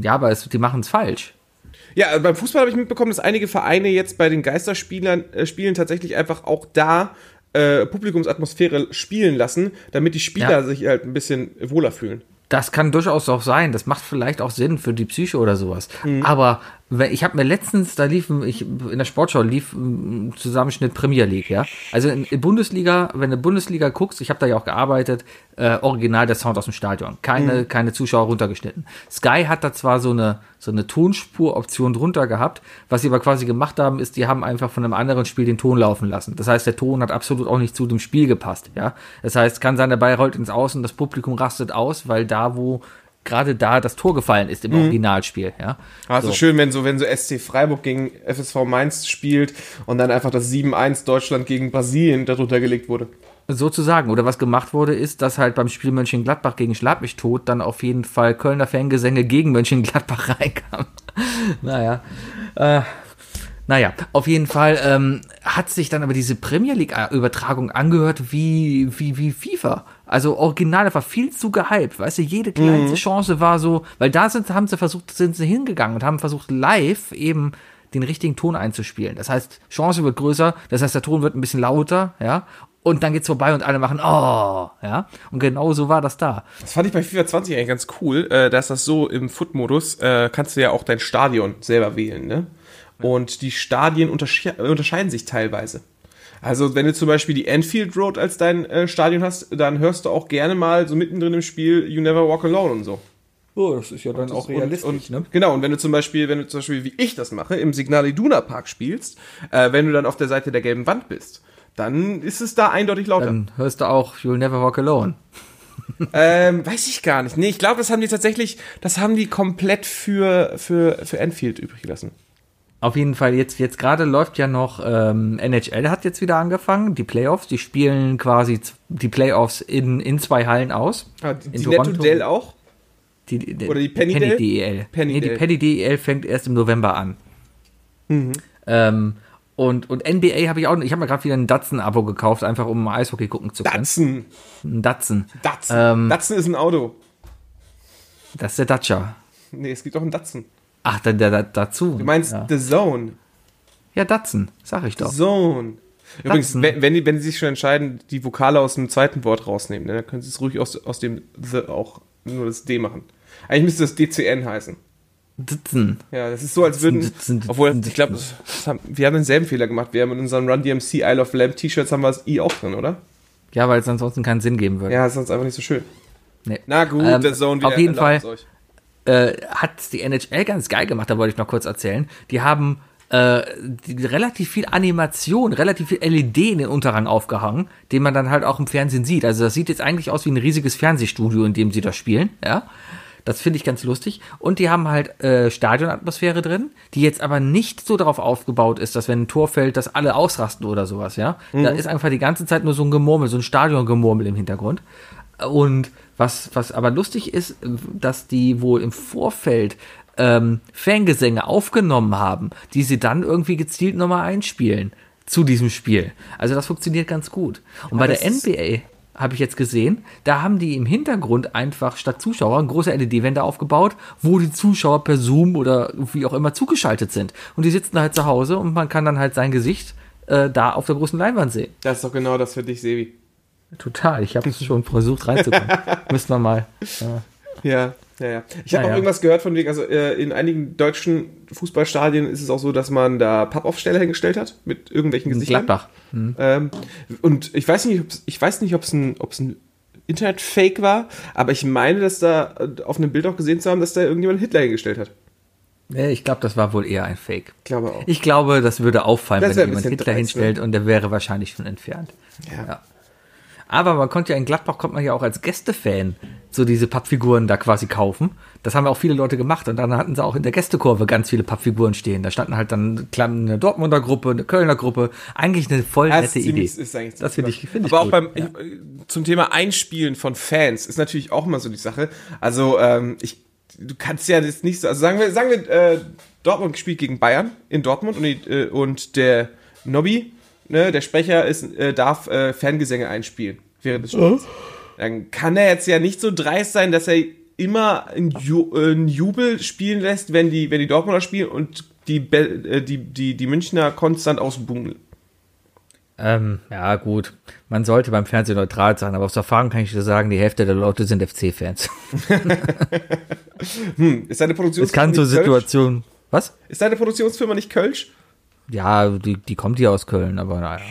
[0.00, 1.34] ja, aber es, die machen es falsch.
[1.94, 5.74] Ja, beim Fußball habe ich mitbekommen, dass einige Vereine jetzt bei den Geisterspielern äh, Spielen
[5.74, 7.14] tatsächlich einfach auch da
[7.52, 10.62] äh, Publikumsatmosphäre spielen lassen, damit die Spieler Ja.
[10.62, 12.22] sich halt ein bisschen wohler fühlen.
[12.48, 13.72] Das kann durchaus auch sein.
[13.72, 15.88] Das macht vielleicht auch Sinn für die Psyche oder sowas.
[16.22, 20.92] Aber wenn, ich habe mir letztens, da lief, ich, in der Sportschau lief ein Zusammenschnitt
[20.92, 21.64] Premier League, ja.
[21.92, 25.24] Also in, in Bundesliga, wenn du Bundesliga guckst, ich habe da ja auch gearbeitet,
[25.56, 27.16] äh, original der Sound aus dem Stadion.
[27.22, 28.86] Keine, keine Zuschauer runtergeschnitten.
[29.10, 32.60] Sky hat da zwar so eine, so eine Tonspur-Option drunter gehabt.
[32.90, 35.58] Was sie aber quasi gemacht haben, ist, die haben einfach von einem anderen Spiel den
[35.58, 36.36] Ton laufen lassen.
[36.36, 38.94] Das heißt, der Ton hat absolut auch nicht zu dem Spiel gepasst, ja.
[39.22, 42.56] Das heißt, kann sein, der Ball rollt ins Außen, das Publikum rastet aus, weil da,
[42.56, 42.82] wo
[43.24, 45.78] gerade da das Tor gefallen ist im Originalspiel, ja.
[46.08, 46.34] Also So.
[46.34, 49.54] schön, wenn so, wenn so SC Freiburg gegen FSV Mainz spielt
[49.86, 53.08] und dann einfach das 7-1 Deutschland gegen Brasilien darunter gelegt wurde.
[53.48, 54.10] Sozusagen.
[54.10, 57.60] Oder was gemacht wurde, ist, dass halt beim Spiel Mönchengladbach gegen Schlag mich tot dann
[57.60, 60.86] auf jeden Fall Kölner Fangesänge gegen Mönchengladbach reinkamen.
[61.62, 62.02] naja.
[62.54, 62.80] Äh,
[63.66, 69.16] naja, auf jeden Fall ähm, hat sich dann aber diese Premier League-Übertragung angehört wie, wie,
[69.16, 69.84] wie FIFA.
[70.14, 71.98] Also original, war viel zu gehypt.
[71.98, 75.44] Weißt du, jede kleinste Chance war so, weil da sind, haben sie versucht, sind sie
[75.44, 77.50] hingegangen und haben versucht, live eben
[77.94, 79.16] den richtigen Ton einzuspielen.
[79.16, 82.46] Das heißt, Chance wird größer, das heißt, der Ton wird ein bisschen lauter, ja,
[82.84, 86.44] und dann geht's vorbei und alle machen, oh, ja, und genau so war das da.
[86.60, 89.96] Das fand ich bei FIFA 20 eigentlich ganz cool, äh, dass das so im Foot-Modus
[89.96, 92.46] äh, kannst du ja auch dein Stadion selber wählen, ne?
[93.02, 95.80] Und die Stadien untersche unterscheiden sich teilweise.
[96.44, 100.04] Also wenn du zum Beispiel die Anfield Road als dein äh, Stadion hast, dann hörst
[100.04, 103.00] du auch gerne mal so mittendrin im Spiel You Never Walk Alone und so.
[103.54, 106.38] Oh, das ist ja dann auch und, und, Genau, und wenn du zum Beispiel, wenn
[106.38, 109.16] du zum Beispiel, wie ich das mache, im Signal Iduna Park spielst,
[109.52, 111.42] äh, wenn du dann auf der Seite der gelben Wand bist,
[111.76, 113.26] dann ist es da eindeutig lauter.
[113.26, 115.14] Dann hörst du auch You'll Never Walk Alone.
[116.12, 117.36] Ähm, weiß ich gar nicht.
[117.36, 121.58] Nee, ich glaube, das haben die tatsächlich, das haben die komplett für, für, für Anfield
[121.58, 122.12] übrig gelassen.
[122.84, 126.94] Auf jeden Fall, jetzt, jetzt gerade läuft ja noch, ähm, NHL hat jetzt wieder angefangen,
[126.94, 128.60] die Playoffs, die spielen quasi
[128.90, 131.10] die Playoffs in, in zwei Hallen aus.
[131.22, 131.92] Ah, die In die Netto.
[131.92, 132.52] Dell auch?
[133.30, 134.36] Die, die, Oder die Penny Penny Del?
[134.36, 134.86] DEL.
[134.92, 135.30] Penny nee, die.
[135.30, 137.16] Penny DEL fängt erst im November an.
[138.66, 139.16] Ähm,
[139.56, 142.66] und, und NBA habe ich auch, ich habe mir gerade wieder ein Datsun-Abo gekauft, einfach
[142.66, 143.76] um Eishockey gucken zu können.
[143.78, 144.26] Datsun.
[144.62, 145.24] Ein Datsun.
[145.40, 145.76] Datsun.
[145.78, 146.94] Ähm, Datsun ist ein Auto.
[148.34, 149.16] Das ist der Dacia.
[149.52, 150.44] Nee, es gibt auch einen Datsun.
[150.84, 151.96] Ach, der, der, der dazu.
[151.98, 152.46] Du meinst ja.
[152.48, 153.12] The Zone.
[153.94, 155.12] ja, Datsun, sag ich doch.
[155.12, 155.74] Zone.
[156.22, 156.62] Übrigens, Datsun.
[156.62, 159.86] wenn, wenn, die, wenn sie sich schon entscheiden, die Vokale aus dem zweiten Wort rausnehmen,
[159.88, 163.02] ne, dann können sie es ruhig aus, aus dem The auch nur das D machen.
[163.48, 164.76] Eigentlich müsste das DCN heißen.
[165.36, 165.96] Datsun.
[166.12, 167.00] Ja, das ist so, als würden.
[167.00, 168.16] Datsun, Datsun, Obwohl, ich glaube,
[168.84, 169.88] wir haben denselben Fehler gemacht.
[169.92, 172.52] Wir haben in unseren Run DMC Isle of Lamb T-Shirts haben wir das I auch
[172.52, 172.98] drin, oder?
[173.52, 174.94] Ja, weil es ansonsten keinen Sinn geben würde.
[174.94, 175.82] Ja, ist sonst einfach nicht so schön.
[176.44, 176.60] Nee.
[176.66, 178.20] Na gut, Ähm, The Zone auf jeden Fall.
[178.24, 178.46] euch.
[179.04, 182.08] Äh, hat die NHL ganz geil gemacht, da wollte ich noch kurz erzählen.
[182.30, 182.80] Die haben
[183.10, 183.42] äh,
[183.86, 188.44] die, relativ viel Animation, relativ viel LED in den Unterrang aufgehangen, den man dann halt
[188.44, 189.24] auch im Fernsehen sieht.
[189.24, 192.30] Also das sieht jetzt eigentlich aus wie ein riesiges Fernsehstudio, in dem sie das spielen,
[192.44, 192.64] ja.
[193.24, 194.20] Das finde ich ganz lustig.
[194.38, 198.96] Und die haben halt äh, Stadionatmosphäre drin, die jetzt aber nicht so darauf aufgebaut ist,
[198.96, 201.38] dass wenn ein Tor fällt, dass alle ausrasten oder sowas, ja.
[201.52, 204.82] Da ist einfach die ganze Zeit nur so ein Gemurmel, so ein Stadiongemurmel im Hintergrund.
[205.48, 207.56] Und was, was aber lustig ist,
[207.92, 209.76] dass die wohl im Vorfeld
[210.16, 214.92] ähm, Fangesänge aufgenommen haben, die sie dann irgendwie gezielt nochmal einspielen
[215.26, 216.12] zu diesem Spiel.
[216.38, 217.62] Also das funktioniert ganz gut.
[217.90, 218.82] Und bei der NBA
[219.14, 223.42] habe ich jetzt gesehen, da haben die im Hintergrund einfach statt Zuschauer eine große LED-Wände
[223.42, 227.32] aufgebaut, wo die Zuschauer per Zoom oder wie auch immer zugeschaltet sind.
[227.56, 229.94] Und die sitzen halt zu Hause und man kann dann halt sein Gesicht
[230.26, 231.72] äh, da auf der großen Leinwand sehen.
[231.82, 233.14] Das ist doch genau das für dich, Sebi.
[233.78, 235.68] Total, ich habe schon versucht reinzukommen.
[236.10, 236.66] Müssen wir mal.
[237.00, 238.42] Äh, Ja, ja, ja.
[238.64, 238.94] Ich habe Ja, auch ja.
[238.96, 242.90] irgendwas gehört von wegen, also äh, in einigen deutschen Fußballstadien ist es auch so, dass
[242.90, 245.66] man da Pappaufsteller hingestellt hat mit irgendwelchen Gesichtern.
[245.66, 245.88] Gladbach.
[246.38, 246.70] Ähm,
[247.22, 249.56] und ich weiß nicht, ob's, ich weiß nicht, ob es ein, ob's ein
[250.06, 253.80] Internet-Fake war, aber ich meine, dass da äh, auf einem Bild auch gesehen zu haben,
[253.80, 255.10] dass da irgendjemand Hitler hingestellt hat.
[255.88, 257.52] Nee, ich glaube, das war wohl eher ein Fake.
[257.58, 258.02] Ich glaube auch.
[258.06, 261.52] Ich glaube, das würde auffallen, Das wenn jemand Hitler dreist, hinstellt und der wäre wahrscheinlich
[261.52, 262.10] schon entfernt.
[262.50, 262.66] Ja.
[262.66, 262.82] Ja.
[263.74, 266.14] Aber man konnte ja in Gladbach kommt man ja auch als Gästefan
[266.50, 268.30] so diese Pappfiguren da quasi kaufen.
[268.62, 271.04] Das haben ja auch viele Leute gemacht und dann hatten sie auch in der Gästekurve
[271.06, 272.22] ganz viele Pappfiguren stehen.
[272.22, 275.10] Da standen halt dann eine Dortmunder Gruppe, eine Kölner Gruppe.
[275.34, 276.44] Eigentlich eine voll nette ist Idee.
[276.46, 278.12] ziemlich- ist eigentlich das finde ich, finde ich Aber auch gut.
[278.12, 278.46] beim ja.
[278.46, 282.08] ich, zum Thema Einspielen von Fans ist natürlich auch immer so die Sache.
[282.40, 283.42] Also ähm, ich,
[283.78, 285.98] du kannst ja jetzt nicht so, also sagen wir, sagen wir, äh,
[286.44, 289.48] Dortmund spielt gegen Bayern in Dortmund und, äh, und der
[289.84, 290.32] Nobby,
[290.68, 294.46] ne, der Sprecher ist, äh, darf äh, Fangesänge einspielen während des Spiels.
[294.96, 297.22] Dann kann er jetzt ja nicht so dreist sein, dass er
[297.56, 301.84] immer einen, Ju äh, einen Jubel spielen lässt, wenn die, wenn die Dortmunder spielen und
[302.08, 304.96] die, Be äh, die, die, die Münchner konstant ausbummeln.
[306.16, 307.34] Ähm, ja, gut.
[307.68, 310.64] Man sollte beim Fernsehen neutral sein, aber aus Erfahrung kann ich dir sagen, die Hälfte
[310.64, 311.88] der Leute sind FC-Fans.
[314.28, 315.36] Ist deine Produktionsfirma Es kann nicht so Kölsch?
[315.36, 316.04] Situationen.
[316.30, 316.56] Was?
[316.68, 318.12] Ist deine Produktionsfirma nicht Kölsch?
[318.68, 320.84] Ja, die, die kommt ja aus Köln, aber naja.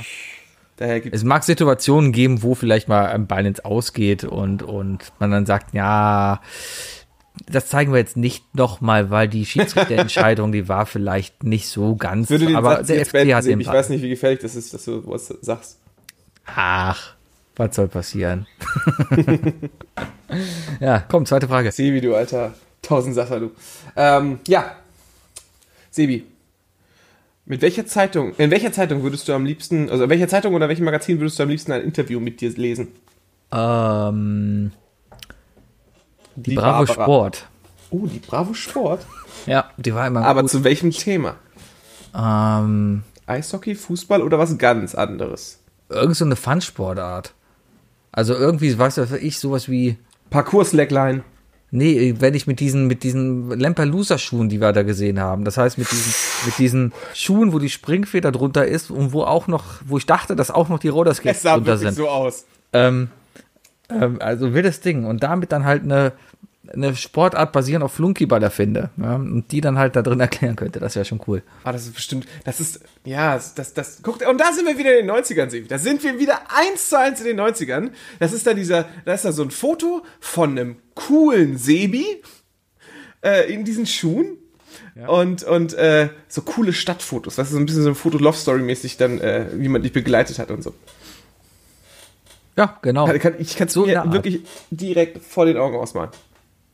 [0.78, 5.12] Daher gibt Es mag Situationen geben, wo vielleicht mal ein Bein ins Ausgeht und, und
[5.20, 6.42] man dann sagt, ja,
[7.48, 12.30] das zeigen wir jetzt nicht nochmal, weil die Schiedsrichterentscheidung, die war vielleicht nicht so ganz,
[12.30, 14.74] würde den aber Satz der FC hat den Ich weiß nicht, wie gefährlich das ist,
[14.74, 15.80] dass du was sagst.
[16.46, 17.16] Ach,
[17.56, 18.48] was soll passieren?
[20.80, 21.72] ja, komm, zweite Frage.
[21.72, 23.52] Sebi, du alter Tausendsasser, du.
[23.96, 24.76] Ähm, ja.
[25.92, 26.26] Sebi.
[27.46, 30.70] Mit welcher Zeitung, in welcher Zeitung würdest du am liebsten, also in welcher Zeitung oder
[30.70, 32.88] welchem Magazin würdest du am liebsten ein Interview mit dir lesen?
[33.52, 34.72] Ähm,
[36.36, 37.04] die, Die Bravo Barbara.
[37.04, 37.48] Sport.
[37.90, 39.06] Oh, die Bravo Sport.
[39.46, 40.52] Ja, die war immer Aber gut.
[40.52, 41.36] zu welchem Thema?
[42.16, 45.60] Ähm, Eishockey, Fußball oder was ganz anderes?
[45.90, 47.34] irgend so eine Fun-Sportart.
[48.12, 49.98] Also irgendwie, weißt du, ich, sowas wie,
[50.30, 51.24] Parcours-Slackline.
[51.76, 55.80] Nee, wenn ich mit diesen, mit diesen Lampelusa-Schuhen, die wir da gesehen haben, das heißt
[55.80, 56.14] mit diesen,
[56.46, 60.36] mit diesen Schuhen, wo die Springfeder drunter ist und wo auch noch, wo ich dachte,
[60.36, 61.96] dass auch noch die Es Rollerskates sah drunter wirklich sind.
[61.96, 62.46] so aus.
[62.74, 63.10] Ähm,
[63.90, 65.06] ähm, also wildes Ding.
[65.06, 66.12] Und damit dann halt eine,
[66.74, 68.90] eine Sportart basierend auf Flunkyball erfinde.
[68.98, 70.80] Ja, und die dann halt da drin erklären könnte.
[70.80, 71.44] Das wäre schon cool.
[71.64, 74.98] Ah, das ist bestimmt, das ist, ja, das, das, guckt, und da sind wir wieder
[75.00, 75.68] in den 90ern, Sebi.
[75.68, 77.92] Da sind wir wieder eins zu eins in den 90ern.
[78.20, 82.22] Das ist da dieser, da ist da so ein Foto von einem coolen Sebi,
[83.22, 84.38] äh, in diesen Schuhen.
[85.08, 87.36] Und, und, äh, so coole Stadtfotos.
[87.36, 90.52] Das ist so ein bisschen so ein Foto-Love-Story-mäßig dann, äh, wie man dich begleitet hat
[90.52, 90.74] und so.
[92.56, 93.12] Ja, genau.
[93.40, 96.12] Ich kann es So mir wirklich direkt vor den Augen ausmalen.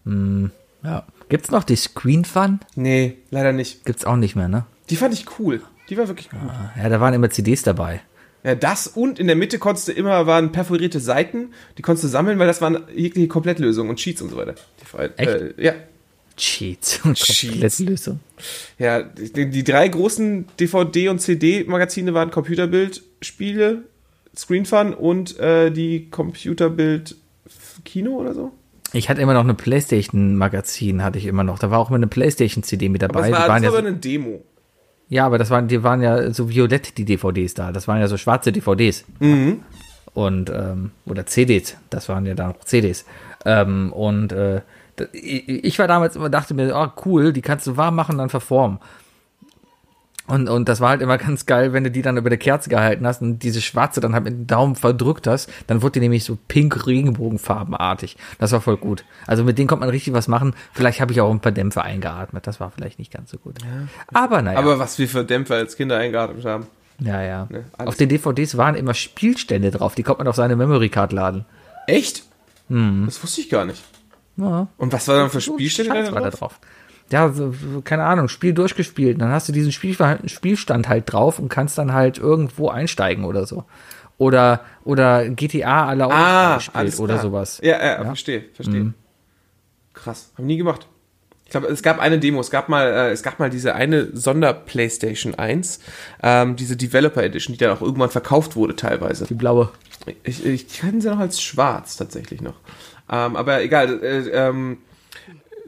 [0.06, 1.06] Ja.
[1.30, 2.60] Gibt's noch die Screen Fun?
[2.76, 3.86] Nee, leider nicht.
[3.86, 4.66] Gibt's auch nicht mehr, ne?
[4.90, 5.62] Die fand ich cool.
[5.90, 6.52] Die war wirklich cool.
[6.82, 8.02] Ja, da waren immer CDs dabei.
[8.44, 12.08] Ja, das und in der Mitte konntest du immer, waren perforierte Seiten, die konntest du
[12.08, 14.56] sammeln, weil das waren jegliche Komplettlösungen und Cheats und so weiter.
[14.80, 15.30] Die Echt?
[15.30, 15.74] Äh, ja.
[16.38, 17.02] Cheats.
[17.02, 18.22] Komplette Lösung.
[18.78, 23.84] Ja, die, die drei großen DVD- und CD-Magazine waren Computerbild, Spiele,
[24.36, 27.18] Screenfun und äh, die Computerbild
[27.84, 28.54] Kino oder so.
[28.94, 31.60] Ich hatte immer noch eine Playstation-Magazin, hatte ich immer noch.
[31.60, 33.20] Da war auch immer eine Playstation-CD mit dabei.
[33.20, 34.42] Aber Die das war, waren das ja so, aber eine Demo.
[35.10, 37.72] ja, aber das waren, die waren ja so violett, die DVDs da.
[37.72, 39.06] Das waren ja so schwarze DVDs.
[40.14, 41.78] Und, ähm, oder CDs.
[41.90, 43.06] Das waren ja dann auch CDs.
[43.46, 44.62] Ähm, und äh,
[45.14, 48.30] ich ich war damals immer, dachte mir, oh cool, die kannst du warm machen, dann
[48.30, 48.80] verformen.
[50.30, 52.70] Und, und das war halt immer ganz geil, wenn du die dann über der Kerze
[52.70, 56.02] gehalten hast und diese schwarze dann halt mit dem Daumen verdrückt hast, dann wurde die
[56.02, 58.16] nämlich so pink regenbogenfarbenartig.
[58.38, 59.06] Das war voll gut.
[59.26, 60.54] Also mit denen konnte man richtig was machen.
[60.72, 62.46] Vielleicht habe ich auch ein paar Dämpfe eingeatmet.
[62.46, 63.56] Das war vielleicht nicht ganz so gut.
[64.14, 64.60] Aber naja.
[64.60, 66.68] Aber was wir für Dämpfer als Kinder eingeatmet haben.
[67.00, 67.48] ja, ja.
[67.50, 69.96] Ne, auf den DVDs waren immer Spielstände drauf.
[69.96, 71.46] Die konnte man auf seine Memory Card laden.
[71.88, 72.24] Echt?
[72.70, 73.84] Das wusste ich gar nicht.
[74.38, 74.68] Ja.
[74.78, 76.34] Und was war dann für Spielstände da drauf?
[76.36, 76.60] drauf.
[77.12, 77.34] Ja,
[77.84, 79.20] keine Ahnung, Spiel durchgespielt.
[79.20, 79.96] Dann hast du diesen Spiel,
[80.26, 83.66] Spielstand halt drauf und kannst dann halt irgendwo einsteigen oder so.
[84.18, 87.60] Oder, oder GTA alle auch Ah, gespielt oder sowas.
[87.64, 88.94] Ja, ja, verstehe, verstehe.
[89.94, 90.88] Krass, haben nie gemacht.
[91.46, 94.16] Ich glaube, es gab eine Demo, es gab mal, äh, es gab mal diese eine
[94.16, 95.80] Sonder-Playstation 1,
[96.22, 99.26] ähm, diese Developer Edition, die dann auch irgendwann verkauft wurde teilweise.
[99.26, 99.70] Die blaue.
[100.24, 102.54] Ich, ich kenne sie noch als schwarz tatsächlich noch.
[103.12, 104.78] Ähm, aber egal, äh, ähm,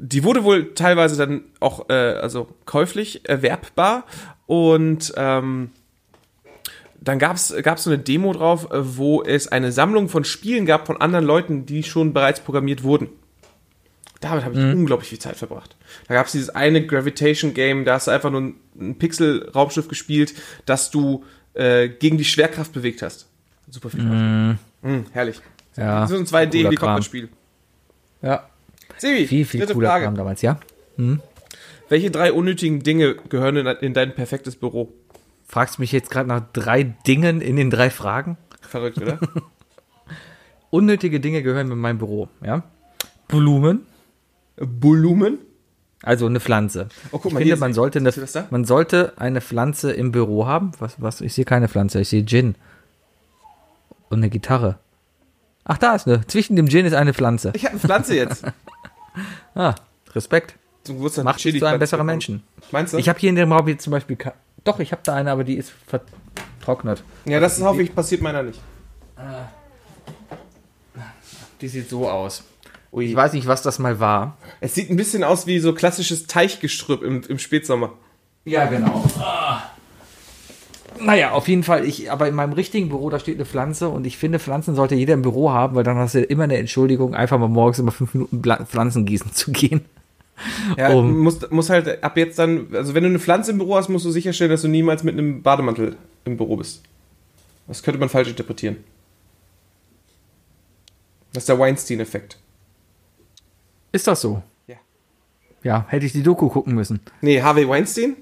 [0.01, 4.05] die wurde wohl teilweise dann auch äh, also käuflich erwerbbar
[4.47, 5.69] und ähm,
[6.99, 10.87] dann gab's gab's so eine Demo drauf, äh, wo es eine Sammlung von Spielen gab
[10.87, 13.09] von anderen Leuten, die schon bereits programmiert wurden.
[14.21, 15.75] Damit habe ich unglaublich viel Zeit verbracht.
[16.07, 20.35] Da gab's dieses eine Gravitation-Game, da hast du einfach nur ein, ein Pixel-Raumschiff gespielt,
[20.67, 21.23] das du
[21.55, 23.27] äh, gegen die Schwerkraft bewegt hast.
[23.67, 24.57] Super viel Spaß.
[24.83, 25.41] Mm, herrlich.
[25.75, 27.29] Ja, Das ist ein 2D cooler Helikopterspiel.
[28.21, 28.47] Ja.
[29.01, 30.05] Sebi, Viel, viel dritte cooler Frage.
[30.05, 30.59] Kram damals, ja?
[31.89, 34.93] Welche drei unnötigen Dinge gehören in, in dein perfektes Büro?
[35.47, 38.37] Fragst du mich jetzt gerade nach drei Dingen in den drei Fragen?
[38.61, 39.19] Verrückt, oder?
[40.69, 42.61] Unnötige Dinge gehören in mein Büro, ja?
[43.27, 43.87] Blumen,
[44.57, 45.39] Volumen?
[46.03, 46.89] also eine Pflanze.
[47.11, 48.11] Oh, guck ich mal, finde, hier ist man sollte, eine,
[48.51, 50.73] man sollte eine Pflanze im Büro haben.
[50.77, 51.21] Was, was?
[51.21, 52.53] Ich sehe keine Pflanze, ich sehe Gin.
[54.09, 54.77] Und eine Gitarre.
[55.63, 56.25] Ach, da ist eine.
[56.27, 57.51] Zwischen dem Gin ist eine Pflanze.
[57.55, 58.45] Ich habe eine Pflanze jetzt.
[59.55, 59.75] Ah,
[60.13, 60.55] Respekt.
[60.83, 62.05] Zum Geburtstag Macht dich zu einem besseren.
[62.05, 62.43] Menschen.
[62.71, 62.97] Meinst du?
[62.97, 64.17] Ich habe hier in dem Raum jetzt zum Beispiel.
[64.63, 67.03] Doch, ich habe da eine, aber die ist vertrocknet.
[67.25, 68.59] ja, das ist, hoffe ich, passiert meiner nicht.
[71.61, 72.43] Die sieht so aus.
[72.93, 74.37] Ich weiß nicht, was das mal war.
[74.59, 77.93] Es sieht ein bisschen aus wie so klassisches Teichgestrüpp im, im Spätsommer.
[78.43, 79.05] Ja, genau.
[79.19, 79.40] Ah.
[81.05, 84.05] Naja, auf jeden Fall, ich, aber in meinem richtigen Büro, da steht eine Pflanze und
[84.05, 87.15] ich finde, Pflanzen sollte jeder im Büro haben, weil dann hast du immer eine Entschuldigung,
[87.15, 89.81] einfach mal morgens immer fünf Minuten Pflanzen gießen zu gehen.
[90.75, 93.75] Ja, Um- muss, muss halt ab jetzt dann, also wenn du eine Pflanze im Büro
[93.75, 96.81] hast, musst du sicherstellen, dass du niemals mit einem Bademantel im Büro bist.
[97.67, 98.77] Das könnte man falsch interpretieren.
[101.33, 102.37] Das ist der Weinstein-Effekt.
[103.91, 104.41] Ist das so?
[104.67, 104.77] Ja.
[105.63, 107.01] Ja, hätte ich die Doku gucken müssen.
[107.21, 108.15] Nee, Harvey Weinstein?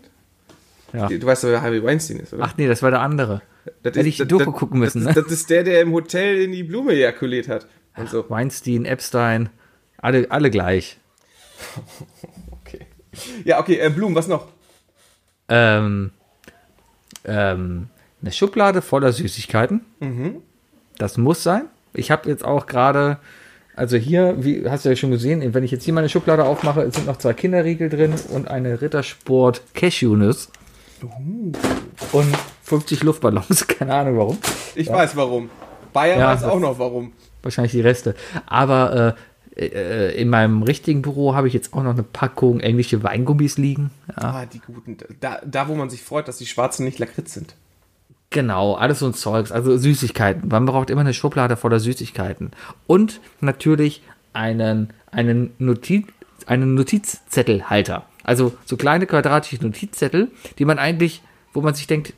[0.93, 1.07] Ja.
[1.07, 2.43] Du weißt doch, wer Harvey Weinstein ist, oder?
[2.43, 3.41] Ach nee, das war der andere.
[3.83, 5.21] das hätte ich die Doku gucken müssen, das, ne?
[5.21, 7.67] Das ist der, der im Hotel in die Blume ejakuliert hat.
[7.95, 8.29] Und so.
[8.29, 9.49] Weinstein, Epstein,
[9.97, 10.97] alle, alle gleich.
[12.61, 12.85] Okay.
[13.43, 14.47] Ja, okay, äh, Blumen, was noch?
[15.47, 16.11] Ähm,
[17.25, 17.87] ähm,
[18.21, 19.81] eine Schublade voller Süßigkeiten.
[19.99, 20.43] Mhm.
[20.97, 21.63] Das muss sein.
[21.93, 23.17] Ich habe jetzt auch gerade,
[23.75, 26.89] also hier, wie hast du ja schon gesehen, wenn ich jetzt hier meine Schublade aufmache,
[26.91, 30.51] sind noch zwei Kinderriegel drin und eine Rittersport Cashewnuss.
[31.03, 31.51] Uh.
[32.11, 34.37] Und 50 Luftballons, keine Ahnung warum.
[34.75, 35.49] Ich weiß warum.
[35.93, 37.13] Bayer Ja, weiß auch noch warum.
[37.41, 38.15] Wahrscheinlich die Reste.
[38.45, 39.15] Aber
[39.55, 43.57] äh, äh, in meinem richtigen Büro habe ich jetzt auch noch eine Packung englische Weingummis
[43.57, 43.91] liegen.
[44.09, 44.23] Ja.
[44.23, 44.97] Ah, die guten.
[45.19, 47.55] Da, da, wo man sich freut, dass die Schwarzen nicht Lakritz sind.
[48.31, 50.47] Genau, alles so ein Zeugs, also Süßigkeiten.
[50.49, 52.51] Man braucht immer eine Schublade voller Süßigkeiten.
[52.85, 56.05] Und natürlich einen, einen, Notiz,
[56.45, 58.05] einen Notizzettelhalter.
[58.29, 62.13] Also so kleine quadratische Notizzettel, die man eigentlich, wo man sich denkt,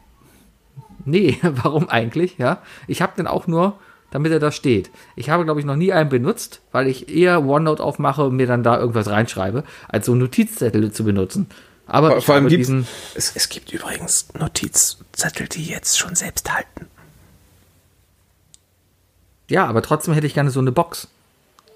[1.06, 2.38] nee, warum eigentlich?
[2.38, 4.92] Ja, ich habe den auch nur, damit er da steht.
[5.16, 8.46] Ich habe, glaube ich, noch nie einen benutzt, weil ich eher OneNote aufmache und mir
[8.46, 11.48] dann da irgendwas reinschreibe, als so Notizzettel zu benutzen.
[11.88, 12.86] Aber Vor, allem diesen,
[13.16, 16.88] es, es gibt übrigens Notizzettel, die jetzt schon selbst halten.
[19.48, 21.08] ja, aber trotzdem hätte ich gerne so eine Box.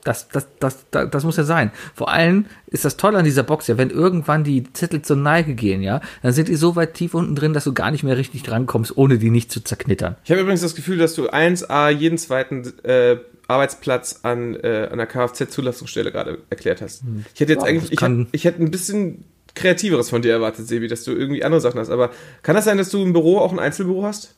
[0.06, 1.72] Das, das, das, das, das muss ja sein.
[1.96, 5.56] Vor allem ist das toll an dieser Box ja, wenn irgendwann die Zettel zur Neige
[5.56, 8.16] gehen, ja, dann sind die so weit tief unten drin, dass du gar nicht mehr
[8.16, 10.16] richtig drankommst, ohne die nicht zu zerknittern.
[10.24, 14.98] Ich habe übrigens das Gefühl, dass du 1A jeden zweiten äh, Arbeitsplatz an, äh, an
[15.00, 17.04] der Kfz-Zulassungsstelle gerade erklärt hast.
[17.34, 19.26] Ich hätte jetzt Ja, eigentlich, ich, hätte, ich hätte ein bisschen
[19.56, 21.90] kreativeres von dir erwartet, Sebi, dass du irgendwie andere Sachen hast.
[21.90, 22.12] Aber
[22.44, 24.36] kann das sein, dass du im Büro auch ein Einzelbüro hast?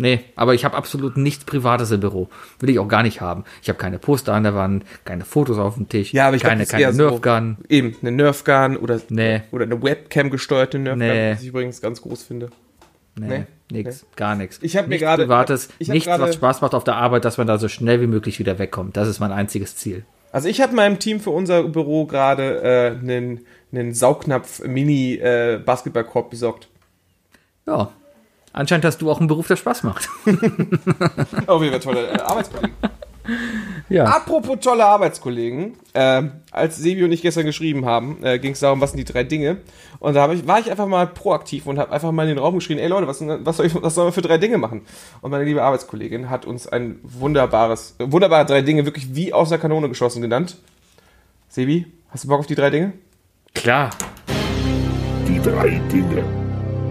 [0.00, 2.28] Nee, aber ich habe absolut nichts Privates im Büro.
[2.60, 3.42] Will ich auch gar nicht haben.
[3.62, 6.60] Ich habe keine Poster an der Wand, keine Fotos auf dem Tisch, keine, glaub, das
[6.62, 7.56] ist keine eher so- Nerfgun.
[7.68, 9.40] Eben, eine Nerfgun oder, Nee.
[9.50, 11.32] oder eine Webcam-gesteuerte Nerfgun, Nee.
[11.32, 12.50] was ich übrigens ganz groß finde.
[13.18, 14.60] Nee, Nee, nix, gar nichts.
[14.62, 16.94] Ich hab mir Nichts gerade- Privates, ich hab nichts, gerade- was Spaß macht auf der
[16.94, 18.96] Arbeit, dass man da so schnell wie möglich wieder wegkommt.
[18.96, 20.04] Das ist mein einziges Ziel.
[20.30, 23.40] Also ich habe meinem Team für unser Büro gerade äh, einen,
[23.72, 26.68] einen Saugnapf-Mini-Basketballkorb besorgt.
[27.66, 27.90] Ja.
[28.52, 30.08] Anscheinend hast du auch einen Beruf, der Spaß macht.
[31.46, 32.76] Auf jeden Fall tolle äh, Arbeitskollegen.
[33.88, 34.04] ja.
[34.04, 38.80] Apropos tolle Arbeitskollegen, ähm, als Sebi und ich gestern geschrieben haben, äh, ging es darum,
[38.80, 39.58] was sind die drei Dinge.
[39.98, 42.54] Und da ich, war ich einfach mal proaktiv und habe einfach mal in den Raum
[42.54, 44.82] geschrien, ey Leute, was, was, soll ich, was sollen wir für drei Dinge machen?
[45.20, 49.50] Und meine liebe Arbeitskollegin hat uns ein wunderbares, äh, wunderbare drei Dinge, wirklich wie aus
[49.50, 50.56] der Kanone geschossen genannt.
[51.48, 52.92] Sebi, hast du Bock auf die drei Dinge?
[53.54, 53.90] Klar.
[55.26, 56.37] Die drei Dinge.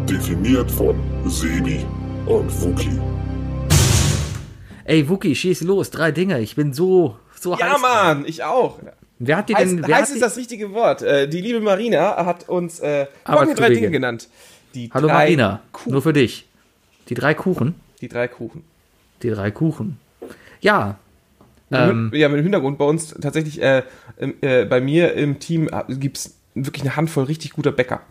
[0.10, 0.96] Definiert von
[1.26, 1.86] Sebi
[2.26, 2.90] und Fuki.
[4.86, 5.90] Ey, Wookie, schieß los.
[5.90, 6.40] Drei Dinge.
[6.40, 7.82] Ich bin so, so Ja, heiß.
[7.82, 8.80] Mann, ich auch.
[9.20, 11.02] Wer hat die Heiß, denn, wer heiß hat ist das richtige Wort.
[11.02, 13.70] Äh, die liebe Marina hat uns äh, folgende drei.
[13.70, 14.30] Dinge genannt.
[14.76, 15.62] Die Hallo drei Marina.
[15.74, 15.92] Kuchen.
[15.92, 16.48] Nur für dich.
[17.10, 17.76] Die drei Kuchen.
[18.00, 18.64] Die drei Kuchen.
[19.24, 20.00] Die drei Kuchen.
[20.62, 20.98] Ja.
[21.70, 23.84] Ähm, ja, mit dem Hintergrund bei uns tatsächlich, äh,
[24.40, 28.02] äh, bei mir im Team gibt es wirklich eine Handvoll richtig guter Bäcker.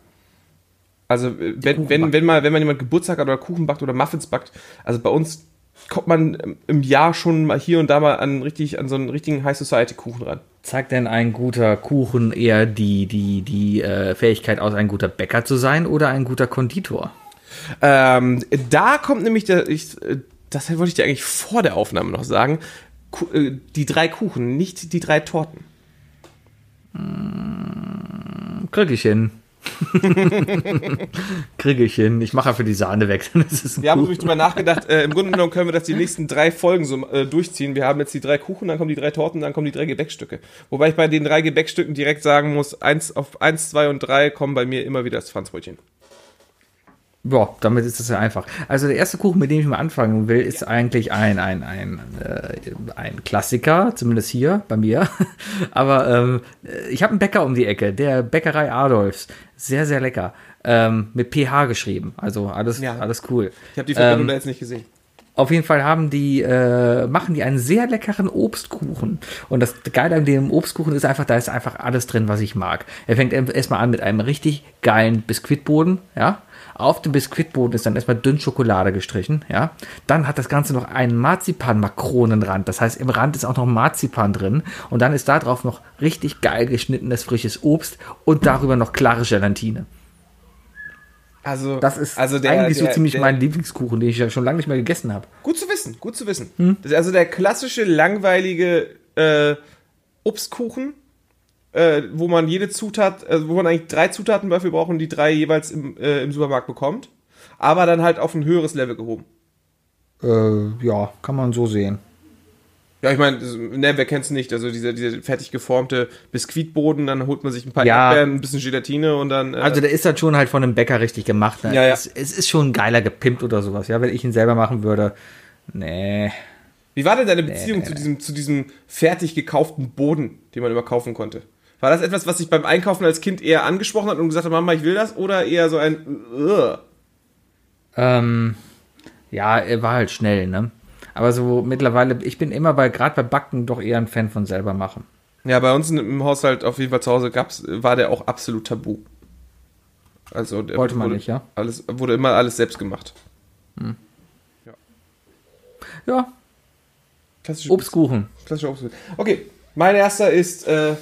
[1.09, 4.27] Also wenn, wenn, wenn mal, wenn man jemand Geburtstag hat oder Kuchen backt oder Muffins
[4.27, 4.53] backt,
[4.85, 5.47] also bei uns
[5.89, 8.95] kommt man ähm, im Jahr schon mal hier und da mal an richtig an so
[8.95, 10.41] einen richtigen High Society Kuchen ran.
[10.63, 15.45] zeigt denn ein guter Kuchen eher die, die, die äh, Fähigkeit aus, ein guter Bäcker
[15.45, 17.13] zu sein oder ein guter Konditor?
[17.81, 20.19] Ähm, da kommt nämlich der, ich, äh,
[20.51, 22.59] das wollte ich dir eigentlich vor der Aufnahme noch sagen,
[23.33, 25.65] äh, die drei Kuchen, nicht die drei Torten.
[28.71, 29.31] Krieg ich hin.
[31.59, 32.21] Krieg ich hin.
[32.21, 33.45] Ich mache für die Sahne ein
[33.83, 36.51] Wir haben nämlich drüber nachgedacht, äh, im Grunde genommen können wir das die nächsten drei
[36.51, 37.75] Folgen so äh, durchziehen.
[37.75, 39.85] Wir haben jetzt die drei Kuchen, dann kommen die drei Torten, dann kommen die drei
[39.85, 40.41] Gebäckstücke.
[40.71, 44.31] Wobei ich bei den drei Gebäckstücken direkt sagen muss, eins auf eins, zwei und drei
[44.31, 45.79] kommen bei mir immer wieder das Franzbrötchen.
[47.29, 48.47] Boah, damit ist es ja einfach.
[48.69, 52.01] Also der erste Kuchen, mit dem ich mal anfangen will, ist eigentlich ein, ein, ein,
[52.23, 52.55] äh,
[52.95, 55.09] ein Klassiker, zumindest hier bei mir.
[55.73, 56.41] Aber ähm,
[56.91, 59.27] ich habe einen Bäcker um die Ecke, der Bäckerei Adolfs.
[59.57, 60.35] Sehr, sehr lecker.
[60.65, 62.15] Ähm, mit PH geschrieben.
[62.17, 62.99] Also alles, Ja.
[62.99, 63.51] alles cool.
[63.73, 64.85] Ich habe die Verbindung Ähm, da jetzt nicht gesehen.
[65.35, 69.19] Auf jeden Fall haben die, äh, machen die einen sehr leckeren Obstkuchen.
[69.51, 72.55] Und das Geile an dem Obstkuchen ist einfach, da ist einfach alles drin, was ich
[72.55, 72.87] mag.
[73.07, 76.41] Er fängt erstmal an mit einem richtig geilen Biskuitboden, ja.
[76.79, 79.71] Auf dem Biskuitboden ist dann erstmal dünn Schokolade gestrichen, ja.
[80.07, 82.69] Dann hat das Ganze noch einen Marzipan-Makronenrand.
[82.69, 84.63] Das heißt, im Rand ist auch noch Marzipan drin.
[84.91, 87.97] Und dann ist da drauf noch richtig geil geschnittenes frisches Obst
[88.27, 89.87] und darüber noch klare Gelatine.
[91.43, 94.29] Also, Das ist also der, eigentlich der, so ziemlich der, mein Lieblingskuchen, den ich ja
[94.29, 95.27] schon lange nicht mehr gegessen habe.
[95.45, 96.51] Gut zu wissen, gut zu wissen.
[96.57, 96.77] Hm?
[96.83, 99.55] Das ist also der klassische, langweilige äh,
[100.25, 100.93] Obstkuchen,
[101.77, 105.09] äh, wo man jede Zutat, äh, wo man eigentlich drei Zutaten dafür braucht und die
[105.09, 107.11] drei jeweils im, äh, im Supermarkt bekommt.
[107.59, 109.25] Aber dann halt auf ein höheres Level gehoben.
[110.23, 111.99] Äh, ja, kann man so sehen.
[113.03, 114.55] Ja, ich meine, ne, wer kennt's nicht?
[114.55, 118.09] Also dieser, dieser fertig geformte Biskuitboden, dann holt man sich ein paar Ja.
[118.09, 119.53] Erdbeeren, ein bisschen Gelatine und dann.
[119.53, 121.63] Äh, Also der ist halt schon halt von einem Bäcker richtig gemacht.
[121.63, 121.75] Ne?
[121.75, 121.93] Ja, ja.
[121.93, 123.89] Es, es ist schon geiler gepimpt oder sowas.
[123.89, 125.15] Ja, wenn ich ihn selber machen würde.
[125.75, 126.33] Nee.
[126.95, 130.83] wie war denn deine Beziehung zu diesem, zu diesem fertig gekauften Boden, den man immer
[130.83, 131.43] kaufen konnte?
[131.81, 134.53] War das etwas, was sich beim Einkaufen als Kind eher angesprochen hat und gesagt hat,
[134.53, 135.17] Mama, ich will das?
[135.17, 136.79] Oder eher so ein Ugh?
[137.97, 138.55] Ähm,
[139.31, 140.71] ja, er war halt schnell, ne?
[141.15, 144.47] Aber so mittlerweile, ich bin immer bei, gerade bei Backen doch eher ein Fan von
[144.47, 145.05] selber machen.
[145.45, 148.67] Ja, bei uns im Haushalt auf jeden Fall zu Hause gab's, war der auch absolut
[148.67, 148.99] tabu.
[150.33, 151.43] Also der Wollte man wurde nicht, ja?
[151.55, 153.15] Alles, wurde immer alles selbst gemacht.
[156.07, 156.27] Ja,
[157.47, 158.27] Klassische Obstkuchen.
[158.45, 158.97] Klassischer Obstkuchen.
[159.17, 159.47] Okay,
[159.77, 160.97] mein erster ist äh,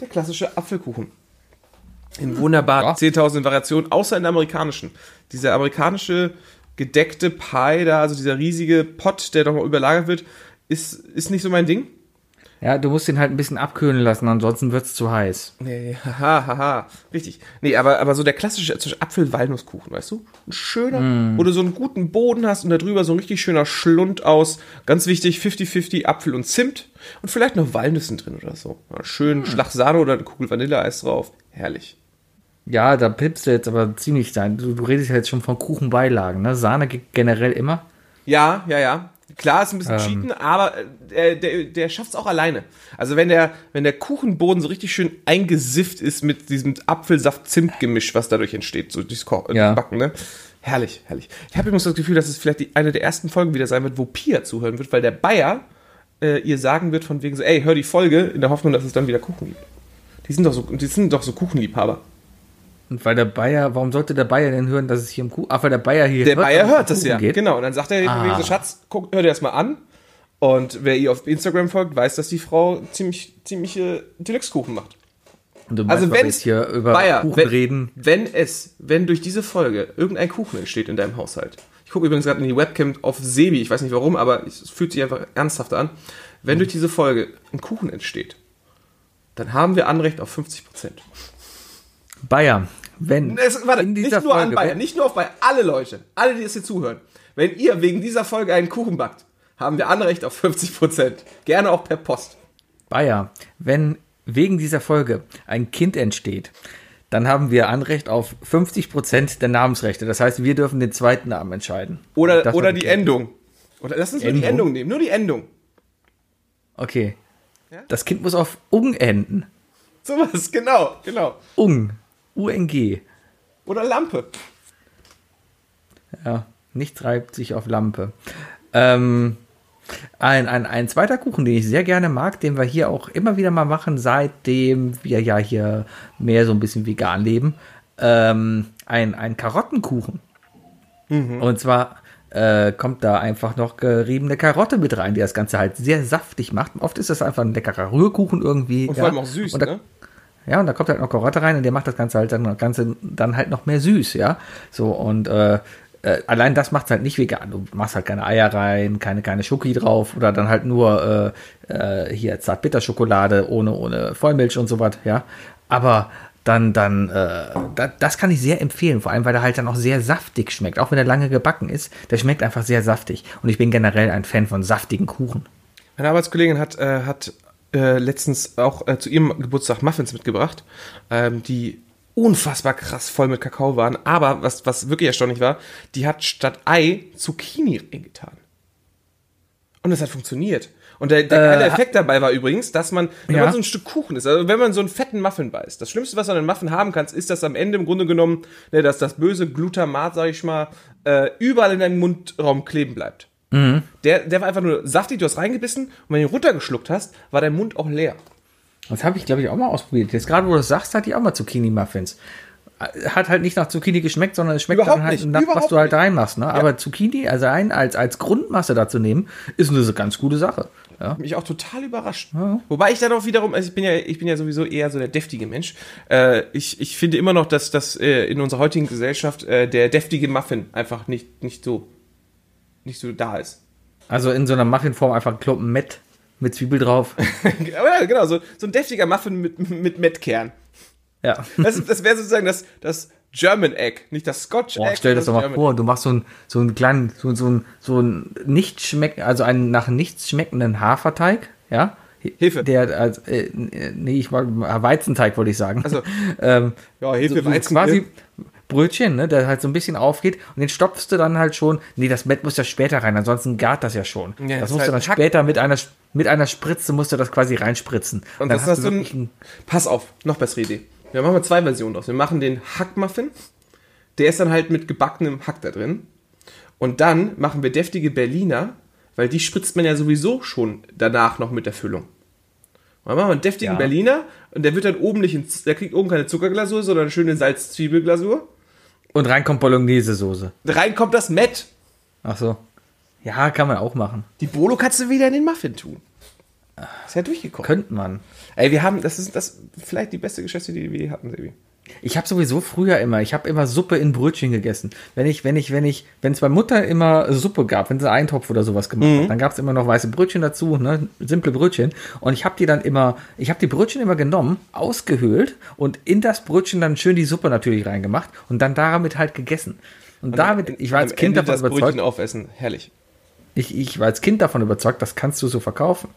[0.00, 1.12] der klassische Apfelkuchen.
[2.18, 2.92] In wunderbar Ja.
[2.94, 4.90] 10.000 Variationen, außer in der amerikanischen.
[5.32, 6.32] Dieser amerikanische
[6.76, 10.24] gedeckte Pie da, also dieser riesige Pot, der nochmal überlagert wird,
[10.68, 11.86] ist, ist nicht so mein Ding.
[12.62, 15.54] Ja, du musst ihn halt ein bisschen abkühlen lassen, ansonsten wird's zu heiß.
[15.60, 17.40] Nee, haha, haha, richtig.
[17.62, 20.24] Nee, aber, aber so der klassische Apfel-Walnusskuchen, weißt du?
[20.46, 23.40] Ein schöner, wo du so einen guten Boden hast und da drüber so ein richtig
[23.40, 26.88] schöner Schlund aus, ganz wichtig, 50-50 Apfel und Zimt
[27.22, 28.78] und vielleicht noch Walnüssen drin oder so.
[28.94, 31.32] Ja, schön Schlag Sahne oder eine Kugel Vanilleeis drauf.
[31.50, 31.96] Herrlich.
[32.66, 34.58] Ja, da pippst du jetzt aber ziemlich sein.
[34.58, 36.54] Du, du redest ja jetzt schon von Kuchenbeilagen, ne?
[36.54, 37.86] Sahne ge- generell immer.
[38.26, 39.10] Ja, ja, ja.
[39.40, 40.74] Klar, ist ein bisschen cheaten, aber
[41.10, 42.62] äh, der, der schafft es auch alleine.
[42.98, 48.28] Also wenn der, wenn der Kuchenboden so richtig schön eingesifft ist mit diesem Apfelsaft-Zimt-Gemisch, was
[48.28, 49.72] dadurch entsteht, so dieses Ko äh, Ja.
[49.72, 50.12] Backen, ne?
[50.60, 51.30] Herrlich, herrlich.
[51.50, 53.82] Ich habe übrigens das Gefühl, dass es vielleicht die, eine der ersten Folgen wieder sein
[53.82, 55.60] wird, wo Pia zuhören wird, weil der Bayer
[56.20, 58.84] äh, ihr sagen wird von wegen so, ey, hör die Folge, in der Hoffnung, dass
[58.84, 59.60] es dann wieder Kuchen gibt.
[60.28, 62.02] Die sind doch so, die sind doch so Kuchenliebhaber.
[62.90, 65.46] Und weil der Bayer, warum sollte der Bayer denn hören, dass es hier im Kuchen,
[65.48, 67.16] ach, weil der Bayer hier Der Bayer es um hört das ja.
[67.18, 67.34] Geht?
[67.34, 67.56] Genau.
[67.56, 68.42] Und dann sagt er wegen so, Ah.
[68.44, 69.78] Schatz, guck, hör dir das mal an.
[70.40, 74.96] Und wer ihr auf Instagram folgt, weiß, dass die Frau ziemlich, ziemliche Deluxe-Kuchen macht.
[75.68, 77.92] Und du meinst, Also wenn jetzt hier über Bayer, Kuchen wenn, reden.
[77.94, 81.56] wenn es, wenn durch diese Folge irgendein Kuchen entsteht in deinem Haushalt.
[81.84, 84.68] Ich gucke übrigens gerade in die Webcam auf Sebi, ich weiß nicht warum, aber es
[84.70, 85.90] fühlt sich einfach ernsthaft an.
[86.42, 88.34] Wenn durch diese Folge ein Kuchen entsteht,
[89.36, 91.02] dann haben wir Anrecht auf 50 Prozent.
[92.28, 92.66] Bayer,
[93.00, 95.62] wenn Es, warte, in nicht dieser nur an Folge, Bayern, nicht nur auf Bayern, alle
[95.62, 97.00] Leute, alle, die jetzt hier zuhören.
[97.34, 99.24] Wenn ihr wegen dieser Folge einen Kuchen backt,
[99.56, 101.24] haben wir Anrecht auf 50 Prozent.
[101.44, 102.36] Gerne auch per Post.
[102.88, 106.50] Bayer, wenn wegen dieser Folge ein Kind entsteht,
[107.08, 110.06] dann haben wir Anrecht auf 50% der Namensrechte.
[110.06, 112.00] Das heißt, wir dürfen den zweiten Namen entscheiden.
[112.14, 112.86] Oder, oder die.
[112.86, 113.30] Endung.
[113.80, 114.50] Oder lass uns nur die Endung?
[114.50, 115.44] Endung nehmen, nur die Endung.
[116.76, 117.16] Okay.
[117.88, 119.46] Das Kind muss auf Ung enden.
[120.02, 121.36] Sowas, genau, genau.
[121.56, 121.90] Ung.
[122.34, 123.00] UNG.
[123.64, 124.26] Oder Lampe.
[126.24, 128.12] Ja, nichts reibt sich auf Lampe.
[128.72, 129.36] Ähm,
[130.18, 133.36] ein, ein, ein zweiter Kuchen, den ich sehr gerne mag, den wir hier auch immer
[133.36, 135.86] wieder mal machen, seitdem wir ja hier
[136.18, 137.54] mehr so ein bisschen vegan leben.
[137.98, 140.20] Ähm, ein, ein Karottenkuchen.
[141.40, 141.96] Und zwar
[142.30, 146.52] äh, kommt da einfach noch geriebene Karotte mit rein, die das Ganze halt sehr saftig
[146.52, 146.72] macht.
[146.78, 148.86] Oft ist das einfach ein leckerer Rührkuchen irgendwie.
[148.86, 149.80] Und vor allem auch süß, und da, ne?
[150.50, 152.42] Ja, und da kommt halt noch Karotte rein und der macht das Ganze halt dann,
[152.42, 154.36] das Ganze dann halt noch mehr süß, ja.
[154.72, 155.60] So, und äh,
[156.02, 157.52] äh, allein das macht halt nicht vegan.
[157.52, 161.32] Du machst halt keine Eier rein, keine, keine Schoki drauf oder dann halt nur
[161.68, 165.22] äh, äh, hier Zartbitterschokolade ohne, ohne Vollmilch und so was, ja.
[165.68, 166.10] Aber
[166.42, 169.68] dann, dann, äh, da, das kann ich sehr empfehlen, vor allem, weil er halt dann
[169.68, 171.92] auch sehr saftig schmeckt, auch wenn er lange gebacken ist.
[172.10, 173.24] Der schmeckt einfach sehr saftig.
[173.42, 175.46] Und ich bin generell ein Fan von saftigen Kuchen.
[175.96, 177.34] Meine Arbeitskollegin hat, äh, hat
[177.74, 180.64] äh, letztens auch äh, zu ihrem Geburtstag Muffins mitgebracht,
[181.10, 181.82] ähm, die
[182.14, 183.96] unfassbar krass voll mit Kakao waren.
[184.04, 185.58] Aber was, was wirklich erstaunlich war,
[185.94, 188.36] die hat statt Ei Zucchini reingetan.
[189.82, 190.68] Und das hat funktioniert.
[190.98, 193.44] Und der, der geile Effekt dabei war übrigens, dass man, wenn Ja.
[193.44, 195.88] man so ein Stück Kuchen ist, also wenn man so einen fetten Muffin beißt, das
[195.88, 198.42] Schlimmste, was du an einem Muffin haben kannst, ist, dass am Ende im Grunde genommen,
[198.70, 200.68] ne, dass das böse Glutamat, sag ich mal,
[201.04, 203.29] äh, überall in deinem Mundraum kleben bleibt.
[204.04, 207.14] Der, der war einfach nur saftig, du hast reingebissen und wenn du ihn runtergeschluckt hast,
[207.30, 208.14] war dein Mund auch leer.
[208.88, 210.12] Das habe ich, glaube ich, auch mal ausprobiert.
[210.12, 212.18] Jetzt gerade, wo du das sagst, hatte ich auch mal Zucchini-Muffins.
[213.08, 215.68] Hat halt nicht nach Zucchini geschmeckt, sondern es schmeckt Überhaupt dann halt nicht, nach, was
[215.68, 216.38] du halt reinmachst.
[216.38, 216.52] Ne?
[216.52, 219.28] Aber Zucchini, also ein, als, als Grundmasse dazu nehmen,
[219.58, 220.68] ist eine ganz gute Sache.
[220.98, 221.16] Ja.
[221.18, 222.32] Mich auch total überrascht.
[222.68, 224.98] Wobei ich dann auch wiederum, also ich bin ja, ich bin ja sowieso eher so
[224.98, 225.74] der deftige Mensch.
[226.10, 229.88] Äh, ich, ich finde immer noch, dass das äh, in unserer heutigen Gesellschaft äh, der
[229.88, 231.88] deftige Muffin einfach nicht, nicht so
[232.84, 233.62] nicht so da ist.
[234.08, 236.00] Also in so einer Muffinform einfach ein Klumpen Mett
[236.40, 237.14] mit Zwiebel drauf.
[237.70, 240.52] Ja, genau, so, so ein deftiger Muffin mit, mit Mettkern.
[241.22, 241.44] ja.
[241.56, 244.96] Das, das wäre sozusagen das, das German Egg, nicht das Scotch Boah, Egg.
[244.96, 247.32] stell dir das doch mal German vor, du machst so einen, so einen kleinen, so,
[247.34, 251.96] so einen, so einen nicht schmecken, also einen nach nichts schmeckenden Haferteig, ja?
[252.38, 252.62] Hefe.
[252.64, 254.44] Der, also, äh, nee, ich war,
[254.82, 255.82] Weizenteig wollte ich sagen.
[255.84, 256.02] Also,
[256.42, 258.06] ähm, Ja, Hefe, so, Weizen, quasi ne?
[258.70, 261.78] Brötchen, ne, der halt so ein bisschen aufgeht und den stopfst du dann halt schon.
[261.96, 264.34] Nee, das Bett muss ja später rein, ansonsten gart das ja schon.
[264.46, 265.76] Ja, das musst du halt dann Hack- später mit einer,
[266.14, 268.20] mit einer Spritze musst du das quasi reinspritzen.
[268.38, 269.30] Und dann das hast du wirklich ein,
[269.66, 270.80] Pass auf, noch bessere Idee.
[271.12, 272.06] Wir machen mal zwei Versionen draus.
[272.06, 273.30] Wir machen den Hackmuffin.
[274.18, 276.06] Der ist dann halt mit gebackenem Hack da drin.
[276.78, 278.74] Und dann machen wir deftige Berliner,
[279.16, 282.02] weil die spritzt man ja sowieso schon danach noch mit der Füllung.
[282.02, 282.08] Und
[283.10, 283.78] dann machen wir einen deftigen Ja.
[283.78, 287.10] Berliner und der wird dann oben nicht, in, der kriegt oben keine Zuckerglasur, sondern eine
[287.10, 288.46] schöne Salz-Zwiebelglasur.
[289.12, 290.52] Und rein kommt Bolognese-Soße.
[290.66, 291.66] Rein kommt das Met.
[292.22, 292.56] Ach so.
[293.22, 294.24] Ja, kann man auch machen.
[294.40, 296.00] Die Bolo kannst du wieder in den Muffin tun.
[297.06, 297.66] Ist ja durchgekommen.
[297.66, 298.20] Könnte man.
[298.56, 301.52] Ey, wir haben, das ist das vielleicht die beste Geschäftsidee, die wir hatten, Sebi.
[302.02, 304.90] Ich habe sowieso früher immer, ich habe immer Suppe in Brötchen gegessen.
[305.14, 308.08] Wenn ich, wenn ich, wenn ich, wenn es bei Mutter immer Suppe gab, wenn sie
[308.08, 309.22] einen Eintopf oder sowas gemacht Mhm.
[309.22, 311.92] hat, dann gab es immer noch weiße Brötchen dazu, ne, simple Brötchen.
[312.20, 316.20] Und ich habe die dann immer, ich habe die Brötchen immer genommen, ausgehöhlt und in
[316.20, 319.78] das Brötchen dann schön die Suppe natürlich reingemacht und dann damit halt gegessen.
[320.22, 322.48] Und damit, ich war als Kind Ende davon das überzeugt, Brötchen aufessen.
[322.56, 322.90] Herrlich.
[323.54, 326.08] ich, ich war als Kind davon überzeugt, das kannst du so verkaufen.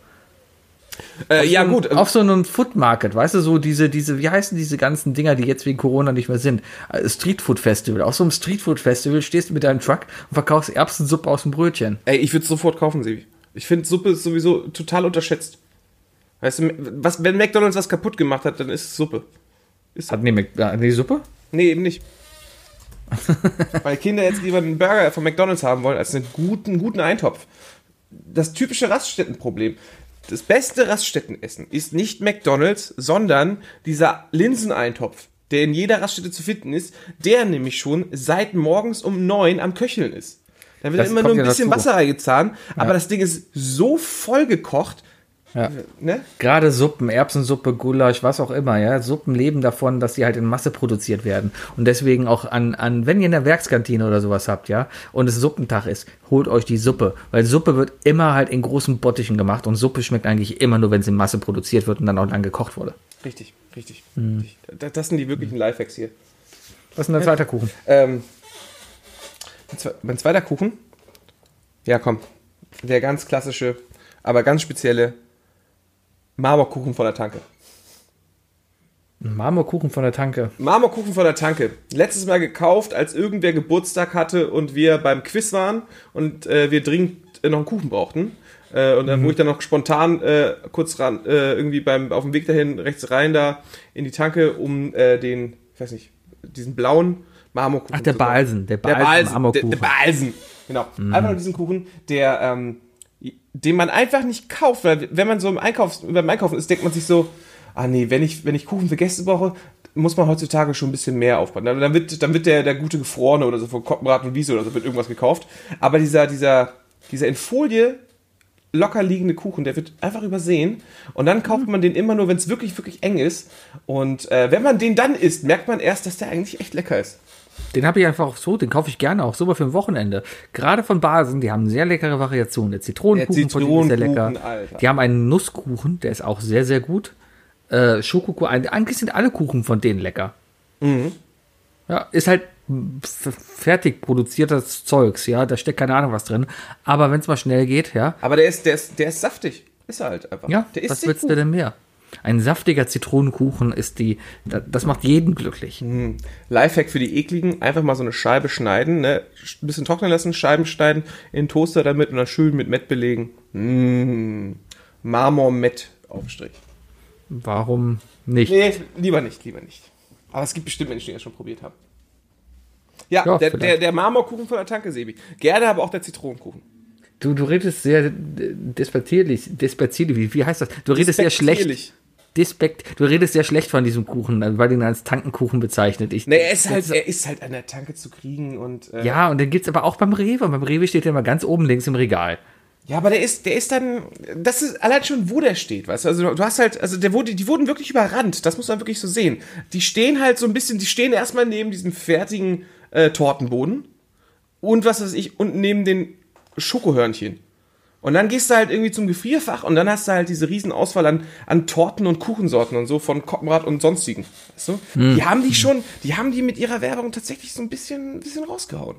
[1.29, 1.91] Äh, ja, so, gut.
[1.91, 5.35] Auf so einem Food Market, weißt du, so diese, diese, wie heißen diese ganzen Dinger,
[5.35, 6.61] die jetzt wegen Corona nicht mehr sind?
[6.89, 8.01] Äh, Street Food Festival.
[8.01, 11.43] Auf so einem Street Food Festival stehst du mit deinem Truck und verkaufst Erbsensuppe aus
[11.43, 11.99] dem Brötchen.
[12.05, 13.25] Ey, ich würde sofort kaufen, Sebi.
[13.53, 15.59] Ich finde, Suppe ist sowieso total unterschätzt.
[16.41, 16.73] Weißt du,
[17.03, 19.23] was, wenn McDonalds was kaputt gemacht hat, dann ist es Suppe.
[20.09, 21.21] Hat nee, äh, nee, Suppe?
[21.51, 22.01] Nee, eben nicht.
[23.83, 27.45] Weil Kinder jetzt lieber einen Burger von McDonalds haben wollen, als einen guten, guten Eintopf.
[28.09, 29.77] Das typische Raststättenproblem.
[30.29, 36.73] Das beste Raststättenessen ist nicht McDonalds, sondern dieser Linseneintopf, der in jeder Raststätte zu finden
[36.73, 36.93] ist,
[37.23, 40.41] der nämlich schon seit morgens um neun am Köcheln ist.
[40.81, 41.79] Da wird Das immer nur ein ja bisschen dazu.
[41.79, 45.03] Wasser reingezahnt, aber das Ding ist so voll gekocht,
[45.53, 45.71] Ja.
[45.99, 46.21] ne?
[46.39, 49.01] Gerade Suppen, Erbsensuppe, Gulasch, was auch immer, ja.
[49.01, 51.51] Suppen leben davon, dass sie halt in Masse produziert werden.
[51.77, 55.29] Und deswegen auch an, an, wenn ihr in der Werkskantine oder sowas habt, ja, und
[55.29, 57.13] es Suppentag ist, holt euch die Suppe.
[57.31, 60.89] Weil Suppe wird immer halt in großen Bottichen gemacht und Suppe schmeckt eigentlich immer nur,
[60.89, 62.95] wenn sie in Masse produziert wird und dann auch lang gekocht wurde.
[63.23, 64.03] Richtig, richtig.
[64.15, 64.39] Hm.
[64.39, 64.57] richtig.
[64.79, 66.09] Das, das sind die wirklichen Lifehacks hier.
[66.95, 67.69] Was ist denn der zweite Kuchen?
[67.87, 68.23] Ähm,
[70.01, 70.73] mein zweiter Kuchen.
[71.85, 72.19] Ja, komm.
[72.81, 73.75] Der ganz klassische,
[74.23, 75.13] aber ganz spezielle
[76.35, 77.39] Marmorkuchen von der Tanke.
[79.19, 80.51] Marmorkuchen von der Tanke.
[80.57, 81.71] Marmorkuchen von der Tanke.
[81.93, 86.83] Letztes Mal gekauft, als irgendwer Geburtstag hatte und wir beim Quiz waren und äh, wir
[86.83, 88.35] dringend äh, noch einen Kuchen brauchten.
[88.73, 92.23] Äh, und dann, wo ich dann noch spontan äh, kurz ran, äh, irgendwie beim, auf
[92.23, 93.59] dem Weg dahin rechts rein da
[93.93, 96.09] in die Tanke, um den, ich weiß nicht,
[96.41, 97.23] diesen blauen
[97.53, 98.33] Marmorkuchen Ach, der zu kaufen.
[98.33, 100.33] Balsen, der Der Balsen, Balsen, der, der Balsen.
[100.67, 100.87] Genau.
[100.97, 102.77] Einfach nur diesen Kuchen, der, ähm,
[103.53, 106.83] den man einfach nicht kauft, weil wenn man so im Einkauf, beim Einkaufen ist, denkt
[106.83, 107.29] man sich so,
[107.75, 109.53] ah nee, wenn ich, wenn ich Kuchen für Gäste brauche,
[109.95, 111.65] muss man heutzutage schon ein bisschen mehr aufbauen.
[111.65, 114.53] Dann, dann wird, dann wird der, der gute Gefrorene oder so von Koppenrad und Wiese
[114.53, 115.47] oder so wird irgendwas gekauft.
[115.79, 116.73] Aber dieser, dieser,
[117.11, 117.99] dieser in Folie
[118.75, 120.81] locker liegende Kuchen, der wird einfach übersehen.
[121.13, 123.51] Und dann kauft man den immer nur, wenn es wirklich, wirklich eng ist.
[123.85, 126.99] Und äh, wenn man den dann isst, merkt man erst, dass der eigentlich echt lecker
[126.99, 127.19] ist.
[127.75, 129.73] Den habe ich einfach auch so, den kaufe ich gerne auch so mal für ein
[129.73, 130.23] Wochenende.
[130.53, 132.71] Gerade von Basen, die haben sehr leckere Variationen.
[132.71, 134.27] Der Zitronenkuchen Der von denen ist sehr lecker.
[134.27, 134.77] Zitronenkuchen, Alter.
[134.77, 137.13] Die haben einen Nusskuchen, der ist auch sehr, sehr gut.
[137.69, 140.33] Äh, Schokokuchen, eigentlich sind alle Kuchen von denen lecker.
[140.81, 141.13] Mhm.
[141.87, 142.43] Ja, ist halt
[143.01, 146.45] fertig produziertes Zeugs, ja, da steckt keine Ahnung was drin.
[146.85, 149.65] Aber wenn es mal schnell geht, ja, Aber der ist, der ist, der ist saftig.
[149.87, 150.47] Ist er halt einfach.
[150.47, 151.73] ja, der ist was willst du denn mehr?
[152.21, 155.81] Ein saftiger Zitronenkuchen ist die, da- das macht jeden glücklich.
[155.81, 156.17] Mhm.
[156.49, 159.23] Lifehack für die ekligen, einfach mal so eine Scheibe schneiden, ne?
[159.61, 162.87] Ein bisschen trocknen lassen, Scheiben schneiden, in den Toaster damit und dann schön mit Mett
[162.87, 163.31] belegen.
[163.53, 164.55] Mmh.
[165.03, 166.51] Marmor-Mett-Aufstrich.
[167.29, 168.51] Warum nicht?
[168.51, 169.81] Nee, lieber nicht, lieber nicht.
[170.31, 171.73] Aber es gibt bestimmt Menschen, die das schon probiert haben.
[173.09, 175.15] Ja, Ja, der, der, der Marmorkuchen von der Tanke, Sebi.
[175.39, 176.61] Gerne aber auch der Zitronenkuchen.
[177.19, 180.69] Du, du redest sehr despektierlich, despektierlich, wie, wie heißt das?
[180.85, 181.93] Du redest sehr schlecht.
[182.35, 186.13] Despekt, du redest sehr schlecht von diesem Kuchen, weil du ihn als Tankenkuchen bezeichnet.
[186.13, 188.91] Ich, Ne, er ist halt, er ist halt an der Tanke zu kriegen und.
[188.93, 190.45] Äh, ja, und den gibt's aber auch beim Rewe.
[190.45, 192.39] Und beim Rewe steht der immer ganz oben links im Regal.
[192.85, 194.03] Ja, aber der ist, der ist dann,
[194.35, 196.09] das ist allein schon, wo der steht, weißt du?
[196.09, 198.99] Also du hast halt, also der wurde, die wurden wirklich überrannt, das muss man wirklich
[198.99, 199.37] so sehen.
[199.71, 203.87] Die stehen halt so ein bisschen, die stehen erstmal neben diesem fertigen äh, Tortenboden
[204.59, 206.15] und was weiß ich, und neben den
[206.57, 207.39] Schokohörnchen.
[208.03, 210.73] Und dann gehst du halt irgendwie zum Gefrierfach und dann hast du halt diese riesen
[210.73, 214.25] Auswahl an, an Torten und Kuchensorten und so von Koppenrad und sonstigen.
[214.53, 214.79] Weißt du?
[215.15, 218.19] Die haben die schon, die haben die mit ihrer Werbung tatsächlich so ein bisschen, ein
[218.19, 218.97] bisschen rausgehauen.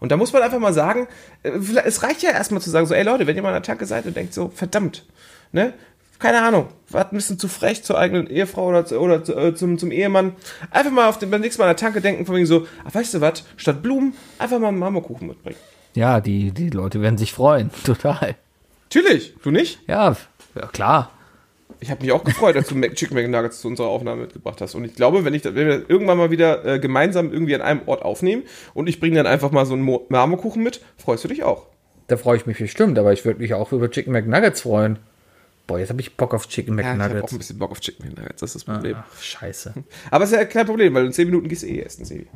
[0.00, 1.08] Und da muss man einfach mal sagen,
[1.44, 1.50] äh,
[1.84, 3.86] es reicht ja erstmal zu sagen, so, ey Leute, wenn ihr mal an der Tanke
[3.86, 5.06] seid und denkt so, verdammt,
[5.52, 5.72] ne?
[6.18, 9.54] Keine Ahnung, wart ein bisschen zu frech zur eigenen Ehefrau oder, zu, oder zu, äh,
[9.54, 10.36] zum, zum Ehemann.
[10.70, 12.94] Einfach mal auf den, beim nächsten Mal an der Tanke denken, von wegen so, ach,
[12.94, 15.56] weißt du was, statt Blumen einfach mal einen Marmorkuchen mitbringen.
[15.94, 17.70] Ja, die, die Leute werden sich freuen.
[17.84, 18.36] Total.
[18.84, 19.80] Natürlich, du nicht?
[19.86, 20.16] Ja,
[20.54, 21.10] ja klar.
[21.80, 24.76] Ich habe mich auch gefreut, als du Chicken McNuggets zu unserer Aufnahme mitgebracht hast.
[24.76, 27.80] Und ich glaube, wenn, ich, wenn wir irgendwann mal wieder äh, gemeinsam irgendwie an einem
[27.86, 31.28] Ort aufnehmen und ich bringe dann einfach mal so einen Mo Marmorkuchen mit, freust du
[31.28, 31.66] dich auch.
[32.06, 34.98] Da freue ich mich bestimmt, aber ich würde mich auch über Chicken McNuggets freuen.
[35.66, 37.32] Boah, jetzt habe ich Bock auf Chicken Ja, ich habe auch McNuggets.
[37.32, 38.96] ein bisschen Bock auf Chicken McNuggets, das ist das Problem.
[38.98, 39.74] Ach, scheiße.
[40.10, 42.26] Aber ist ja kein Problem, weil in 10 Minuten gehst du eh essen, Sebi.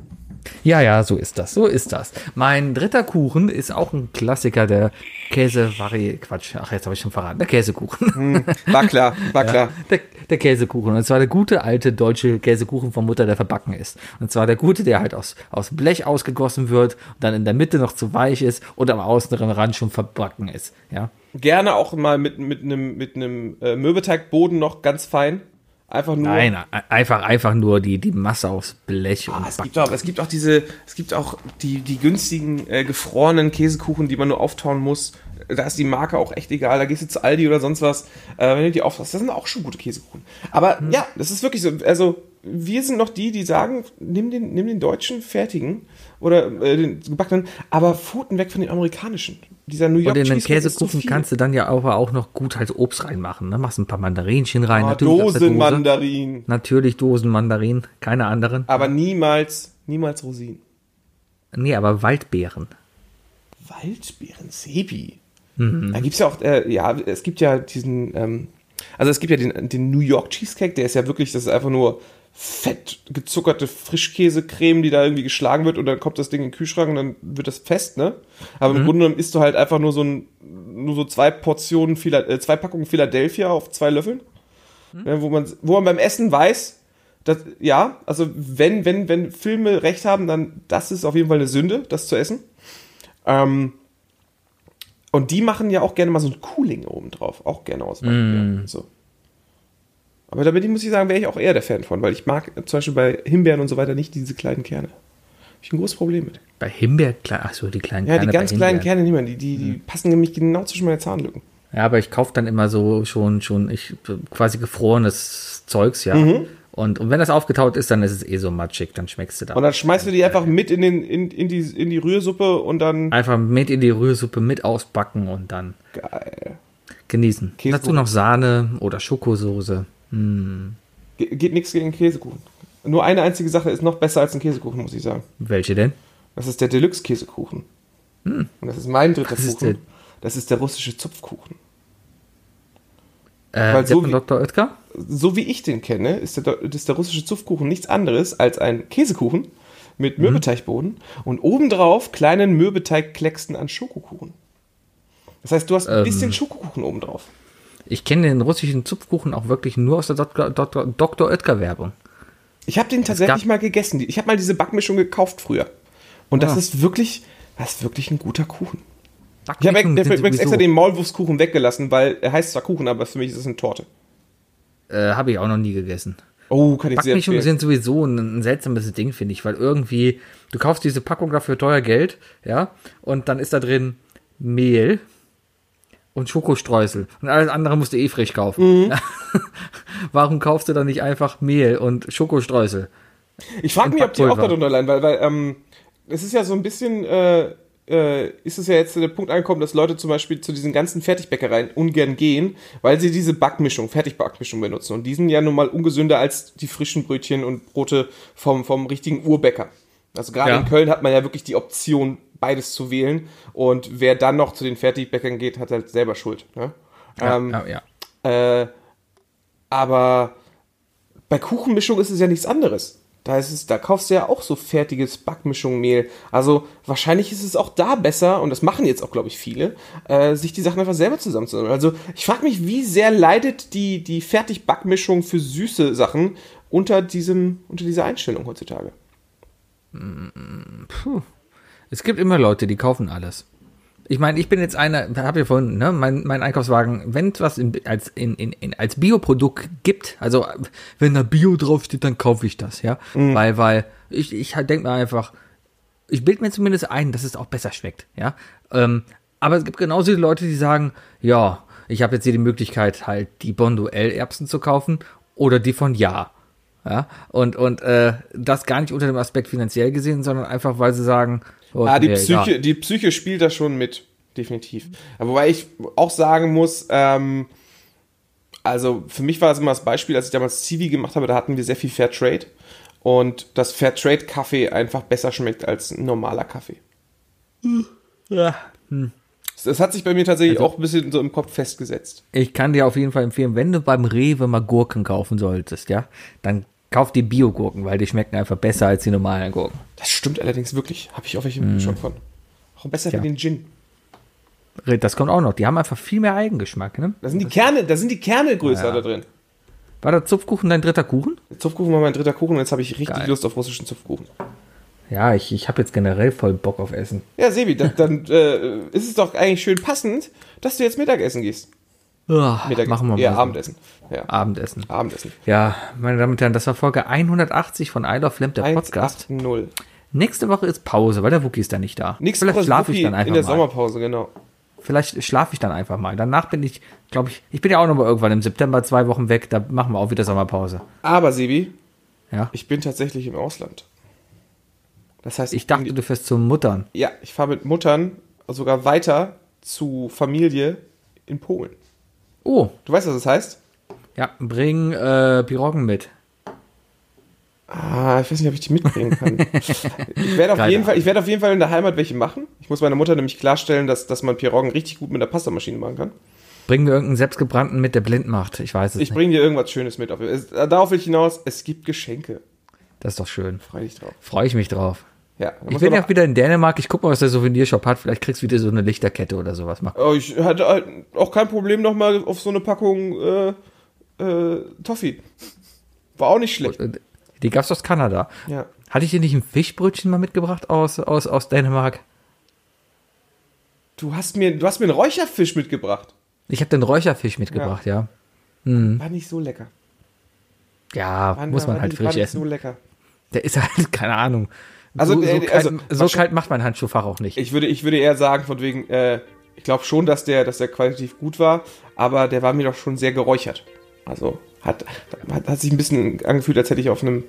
[0.63, 2.13] Ja, ja, so ist das, so ist das.
[2.37, 4.93] Mein dritter Kuchen ist auch ein Klassiker der
[5.31, 8.45] Käsevari, Quatsch, ach, jetzt habe ich schon verraten, der Käsekuchen.
[8.67, 9.69] War klar, war klar.
[9.91, 10.01] Der,
[10.31, 10.95] der Käsekuchen.
[10.95, 13.99] Und zwar der gute alte deutsche Käsekuchen von Mutter, der verbacken ist.
[14.21, 17.55] Und zwar der gute, der halt aus, aus Blech ausgegossen wird und dann in der
[17.55, 20.73] Mitte noch zu weich ist und am außeren Rand schon verbacken ist.
[20.91, 21.11] Ja.
[21.41, 25.43] Gerne auch mal mit, mit einem mit einem äh, Mürbeteigboden noch ganz fein.
[25.89, 26.27] Einfach nur.
[26.27, 29.91] Nein, e- einfach, einfach nur die, die Masse aus Blech Ah, und es gibt auch,
[29.93, 34.29] es gibt auch diese, es gibt auch die, die günstigen äh, gefrorenen Käsekuchen, die man
[34.29, 35.13] nur auftauen muss.
[35.49, 36.79] Da ist die Marke auch echt egal.
[36.79, 38.09] Da gehst du zu Aldi oder sonst was.
[38.37, 40.23] Äh, wenn du die auftaust, das sind auch schon gute Käsekuchen.
[40.51, 41.71] Aber ja, das ist wirklich so.
[41.85, 45.87] Also wir sind noch die, die sagen, nimm den, nimm den deutschen fertigen
[46.21, 49.39] oder äh, den gebackenen, aber Pfoten weg von den amerikanischen.
[49.67, 51.11] Dieser New York Und in den so Käsekuchen viel.
[51.11, 53.49] kannst du dann ja auch, auch noch gut halt Obst reinmachen.
[53.49, 53.59] Ne?
[53.59, 54.85] Machst ein paar Mandarinchen rein.
[54.85, 55.39] Ah, natürlich der Dose.
[55.41, 56.45] Dosenmandarin.
[56.47, 58.65] Natürlich Dosenmandarin, keine anderen.
[58.69, 60.61] Aber niemals, niemals Rosinen.
[61.55, 62.69] Nee, aber Waldbeeren.
[63.67, 65.19] Waldbeeren, Sebi.
[65.57, 65.93] Mhm.
[65.93, 68.49] Da gibt's ja auch, äh, ja, es gibt ja diesen, ähm,
[68.99, 71.49] also es gibt ja den, den New York Cheesecake, der ist ja wirklich, das ist
[71.49, 72.01] einfach nur
[72.39, 76.53] fett gezuckerte Frischkäsecreme, die da irgendwie geschlagen wird und dann kommt das Ding in den
[76.57, 78.17] Kühlschrank und dann wird das fest, ne?
[78.61, 78.81] Aber Mhm.
[78.81, 82.39] im Grunde genommen isst du halt einfach nur so ein, nur so zwei Portionen, äh,
[82.39, 84.21] zwei Packungen Philadelphia auf zwei Löffeln,
[84.93, 85.03] Mhm.
[85.05, 86.81] ne, wo man, wo man beim Essen weiß,
[87.25, 91.39] dass, ja, also wenn, wenn, wenn Filme recht haben, dann das ist auf jeden Fall
[91.39, 92.41] eine Sünde, das zu essen.
[93.25, 93.73] Ähm,
[95.11, 97.47] und die machen ja auch gerne mal so ein Cooling oben drauf.
[97.47, 98.03] Auch gerne aus.
[98.03, 98.67] Mm.
[98.67, 98.85] So.
[100.29, 102.13] Aber da bin ich, muss ich sagen, wäre ich auch eher der Fan von, weil
[102.13, 104.89] ich mag zum Beispiel bei Himbeeren und so weiter nicht diese kleinen Kerne.
[104.89, 106.41] Hab ich ein großes Problem mit.
[106.59, 108.83] Bei Himbeer, ach so, die kleinen Ja, Kerne die bei ganz kleinen Himbeeren.
[108.83, 109.23] Kerne nicht mehr.
[109.23, 111.43] Die, die, die passen nämlich genau zwischen meine Zahnlücken.
[111.73, 113.95] Ja, aber ich kaufe dann immer so schon, schon ich,
[114.31, 116.15] quasi gefrorenes Zeugs, ja.
[116.15, 116.47] Mhm.
[116.73, 119.47] Und, und wenn das aufgetaut ist, dann ist es eh so matschig, dann schmeckst du
[119.47, 119.55] da.
[119.55, 122.59] Und dann schmeißt du die einfach mit in, den, in, in, die, in die Rührsuppe
[122.59, 123.13] und dann.
[123.13, 126.59] Einfach mit in die Rührsuppe mit ausbacken und dann Geil.
[127.09, 127.55] genießen.
[127.57, 127.81] Käsekuchen.
[127.83, 129.87] Dazu noch Sahne oder Schokosoße.
[130.11, 132.39] Ge geht nichts gegen Käsekuchen.
[132.85, 135.23] Nur eine einzige Sache ist noch besser als ein Käsekuchen, muss ich sagen.
[135.39, 135.93] Welche denn?
[136.37, 137.65] Das ist der Deluxe-Käsekuchen.
[138.25, 139.67] Und das ist mein dritter ist Kuchen.
[139.75, 139.77] der-
[140.21, 141.57] Das ist der russische Zupfkuchen.
[143.53, 144.39] Äh, Weil so wie- Dr.
[144.41, 144.77] Oetker?
[144.95, 148.89] So wie ich den kenne, ist der, ist der russische Zupfkuchen nichts anderes als ein
[148.89, 149.49] Käsekuchen Mhm.
[149.99, 154.33] mit Mürbeteigboden und obendrauf kleinen Mürbeteigklecksen an Schokokuchen.
[155.43, 156.05] Das heißt, du hast ein Ähm.
[156.05, 157.25] bisschen Schokokuchen obendrauf.
[157.87, 160.51] Ich kenne den russischen Zupfkuchen auch wirklich nur aus der Dr.
[160.51, 160.87] Dr.
[160.87, 161.29] Dr.
[161.29, 161.93] Oetker Werbung.
[162.67, 164.01] Ich habe den tatsächlich mal gegessen.
[164.01, 165.71] Ich habe mal diese Backmischung gekauft früher.
[166.29, 166.59] Und das Ah.
[166.59, 167.23] ist wirklich,
[167.59, 168.81] das ist wirklich ein guter Kuchen.
[169.61, 173.31] Ich habe übrigens extra den Maulwurfskuchen weggelassen, weil er heißt zwar Kuchen, aber für mich
[173.31, 173.87] ist es eine Torte.
[174.89, 176.17] Äh, Habe ich auch noch nie gegessen.
[176.49, 180.21] Oh, kann ich Backmischungen sind sowieso ein, ein seltsames Ding, finde ich, weil irgendwie,
[180.53, 182.71] du kaufst diese Packung dafür teuer Geld, ja,
[183.03, 183.97] und dann ist da drin
[184.39, 185.01] Mehl
[186.17, 188.87] und Schokostreusel und alles andere musst du eh frisch kaufen.
[188.89, 188.93] Mhm.
[190.13, 192.89] Warum kaufst du dann nicht einfach Mehl und Schokostreusel?
[193.63, 195.57] Ich frage mich, ob die auch darunter leiden, weil, weil ähm,
[196.09, 197.51] es ist ja so ein bisschen, äh,
[197.87, 201.03] äh, ist es ja jetzt der Punkt angekommen, dass Leute zum Beispiel zu diesen ganzen
[201.03, 204.95] Fertigbäckereien ungern gehen, weil sie diese Backmischung, Fertigbackmischung benutzen.
[204.95, 208.87] Und die sind ja nun mal ungesünder als die frischen Brötchen und Brote vom, vom
[208.87, 209.69] richtigen Urbäcker.
[210.17, 210.61] Also gerade Ja.
[210.61, 213.29] in Köln hat man ja wirklich die Option, beides zu wählen.
[213.53, 216.47] Und wer dann noch zu den Fertigbäckern geht, hat halt selber Schuld.
[216.55, 216.73] Ne?
[217.21, 217.83] ähm, ja,
[218.25, 218.63] ja.
[218.63, 218.69] äh,
[219.71, 220.37] aber
[221.29, 223.01] bei Kuchenmischung ist es ja nichts anderes.
[223.25, 226.09] Da, ist es, da kaufst du ja auch so fertiges Backmischungmehl.
[226.31, 229.75] Also wahrscheinlich ist es auch da besser, und das machen jetzt auch, glaube ich, viele,
[230.05, 231.73] äh, sich die Sachen einfach selber zusammenzusammeln.
[231.73, 236.37] Also ich frage mich, wie sehr leidet die, die Fertigbackmischung für süße Sachen
[236.71, 238.93] unter, diesem, unter dieser Einstellung heutzutage?
[241.97, 243.47] Es gibt immer Leute, die kaufen alles.
[244.07, 247.41] Ich meine, ich bin jetzt einer, habe ja vorhin, ne, mein, mein Einkaufswagen, wenn es
[247.41, 250.47] was in, als, in, in, in, als Bioprodukt gibt, also
[250.99, 252.99] wenn da Bio draufsteht, dann kaufe ich das, ja.
[253.15, 255.33] Weil, weil ich, ich denke mir einfach,
[256.11, 258.37] ich bilde mir zumindest ein, dass es auch besser schmeckt, ja.
[258.71, 259.05] Ähm,
[259.41, 260.93] aber es gibt genauso die Leute, die sagen,
[261.23, 264.99] ja, ich habe jetzt hier die Möglichkeit, halt die Bonduell-Erbsen zu kaufen
[265.35, 266.31] oder die von Ja.
[266.89, 270.93] Ja, und, und äh, das gar nicht unter dem Aspekt finanziell gesehen, sondern einfach, weil
[270.93, 271.41] sie sagen,
[271.75, 272.19] oh, Ah, die egal.
[272.19, 274.05] Psyche, die Psyche spielt da schon mit,
[274.37, 274.89] definitiv.
[275.19, 277.47] Aber wobei ich auch sagen muss, ähm,
[278.63, 281.35] also für mich war das immer das Beispiel, als ich damals Civi gemacht habe, da
[281.35, 282.47] hatten wir sehr viel Fairtrade
[283.01, 286.79] und dass Fairtrade-Kaffee einfach besser schmeckt als ein normaler Kaffee.
[288.29, 288.57] Ja.
[289.65, 292.25] Das hat sich bei mir tatsächlich auch ein bisschen so im Kopf festgesetzt.
[292.33, 295.89] Ich kann dir auf jeden Fall empfehlen, wenn du beim Rewe mal Gurken kaufen solltest,
[295.89, 296.09] ja,
[296.43, 299.79] dann kauf die Bio-Gurken, weil die schmecken einfach besser als die normalen Gurken.
[299.97, 301.11] Das stimmt allerdings wirklich.
[301.13, 302.15] Habe ich auch welche im Shop von.
[302.79, 303.23] Auch besser Ja.
[303.23, 303.67] wie den Gin.
[304.87, 305.53] Das kommt auch noch.
[305.53, 307.13] Die haben einfach viel mehr Eigengeschmack, ne?
[307.21, 309.25] Da sind die Kerne, da sind die Kerne größer da drin.
[310.01, 311.39] War der Zupfkuchen dein dritter Kuchen?
[311.59, 313.29] Zupfkuchen war mein dritter Kuchen und jetzt habe ich richtig Geil.
[313.29, 314.25] Lust auf russischen Zupfkuchen.
[315.11, 317.21] Ja, ich, ich habe jetzt generell voll Bock auf Essen.
[317.37, 320.31] Ja, Sebi, dann, dann äh, ist es doch eigentlich schön passend,
[320.63, 321.69] dass du jetzt Mittagessen gehst.
[322.29, 322.89] Mittagessen.
[322.89, 323.21] Machen wir mal.
[323.21, 323.39] Ja, so.
[323.41, 323.77] Abendessen.
[324.11, 324.85] Ja, Abendessen.
[324.89, 325.33] Abendessen.
[325.47, 329.27] Ja, meine Damen und Herren, das war Folge 180 von I Love Lamp, der Podcast.
[329.31, 329.73] 180.
[330.13, 332.17] Nächste Woche ist Pause, weil der Wookie ist dann nicht da.
[332.21, 333.49] Nächste Vielleicht schlafe ich dann einfach in der mal.
[333.49, 334.29] Sommerpause, genau.
[334.81, 336.15] Vielleicht schlafe ich dann einfach mal.
[336.17, 339.07] Danach bin ich, glaube ich, ich bin ja auch noch mal irgendwann im September zwei
[339.09, 339.51] Wochen weg.
[339.51, 340.81] Da machen wir auch wieder Sommerpause.
[341.03, 341.73] Aber Sebi,
[342.31, 342.49] Ja.
[342.53, 343.85] ich bin tatsächlich im Ausland.
[345.23, 346.87] Das heißt, Ich dachte, bin- du fährst zum Muttern.
[346.93, 348.13] ja, ich fahre mit Muttern
[348.49, 350.77] sogar weiter zu Familie
[351.27, 351.71] in Polen.
[352.47, 353.61] Oh, Du weißt, was das heißt?
[354.17, 356.09] ja, bring äh, Piroggen mit.
[357.69, 359.39] Ah, ich weiß nicht, ob ich die mitbringen kann.
[359.53, 362.15] ich werde auf, Keine jeden Fall, ich werde auf jeden Fall in der Heimat welche
[362.15, 362.47] machen.
[362.61, 365.77] Ich muss meiner Mutter nämlich klarstellen, dass, dass man Piroggen richtig gut mit der Pastamaschine
[365.77, 366.13] machen kann.
[366.69, 368.61] Bring mir irgendeinen selbstgebrannten mit, der blind macht.
[368.61, 369.17] Ich weiß es Ich nicht.
[369.17, 370.11] bringe dir irgendwas Schönes mit.
[370.11, 372.41] Darauf will ich hinaus, es gibt Geschenke.
[373.01, 373.59] Das ist doch schön.
[373.61, 374.15] Freu dich drauf.
[374.21, 375.05] Freue ich mich drauf.
[375.39, 376.79] Ja, Ich bin ja auch wieder in Dänemark.
[376.79, 377.99] Ich guck mal, was der Souvenirshop hat.
[377.99, 379.83] Vielleicht kriegst du wieder so eine Lichterkette oder sowas.
[379.83, 379.95] Mach.
[379.97, 383.49] Oh, ich hatte halt auch kein Problem nochmal auf so eine Packung äh,
[384.19, 385.21] äh, Toffee.
[386.17, 386.81] War auch nicht schlecht.
[387.43, 388.31] Die gab's aus Kanada.
[388.47, 388.65] Ja.
[388.89, 392.01] Hatte ich dir nicht ein Fischbrötchen mal mitgebracht aus, aus, aus Dänemark?
[393.99, 396.15] Du hast mir, du hast mir einen Räucherfisch mitgebracht.
[396.49, 398.09] Ich habe den Räucherfisch mitgebracht, ja.
[398.65, 399.67] War nicht so lecker.
[400.95, 402.39] Ja, War, muss man war halt nicht, war frisch nicht essen.
[402.39, 402.77] so lecker.
[403.35, 404.49] Der ist halt, keine Ahnung.
[404.99, 407.37] Also, so, so, äh, kalt, also, so wahrscheinlich- kalt macht mein Handschuhfach auch nicht.
[407.39, 409.21] Ich würde, ich würde eher sagen, von wegen, äh,
[409.57, 411.63] ich glaube schon, dass der, dass der qualitativ gut war,
[411.97, 413.65] aber der war mir doch schon sehr geräuchert.
[414.05, 414.85] Also hat,
[415.33, 417.25] hat, hat sich ein bisschen angefühlt, als hätte ich auf einem,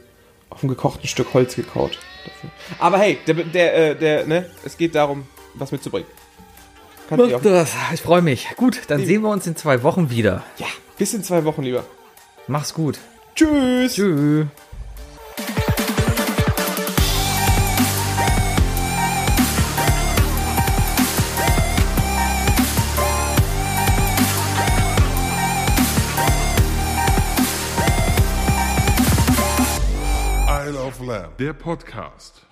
[0.49, 1.97] auf einem gekochten Stück Holz gekaut.
[2.25, 2.49] Dafür.
[2.79, 6.07] Aber hey, der, der, äh, der, ne, es geht darum, was mitzubringen.
[7.09, 7.41] Kannst du Mach auch.
[7.41, 7.73] das.
[7.93, 8.47] Ich freue mich.
[8.57, 10.43] Gut, dann sehen wir uns in zwei Wochen wieder.
[10.57, 11.85] Ja, bis in zwei Wochen lieber.
[12.47, 12.99] Mach's gut.
[13.35, 13.93] Tschüss.
[13.95, 14.45] Tschüss.
[31.07, 32.45] Lamb, der Podcast.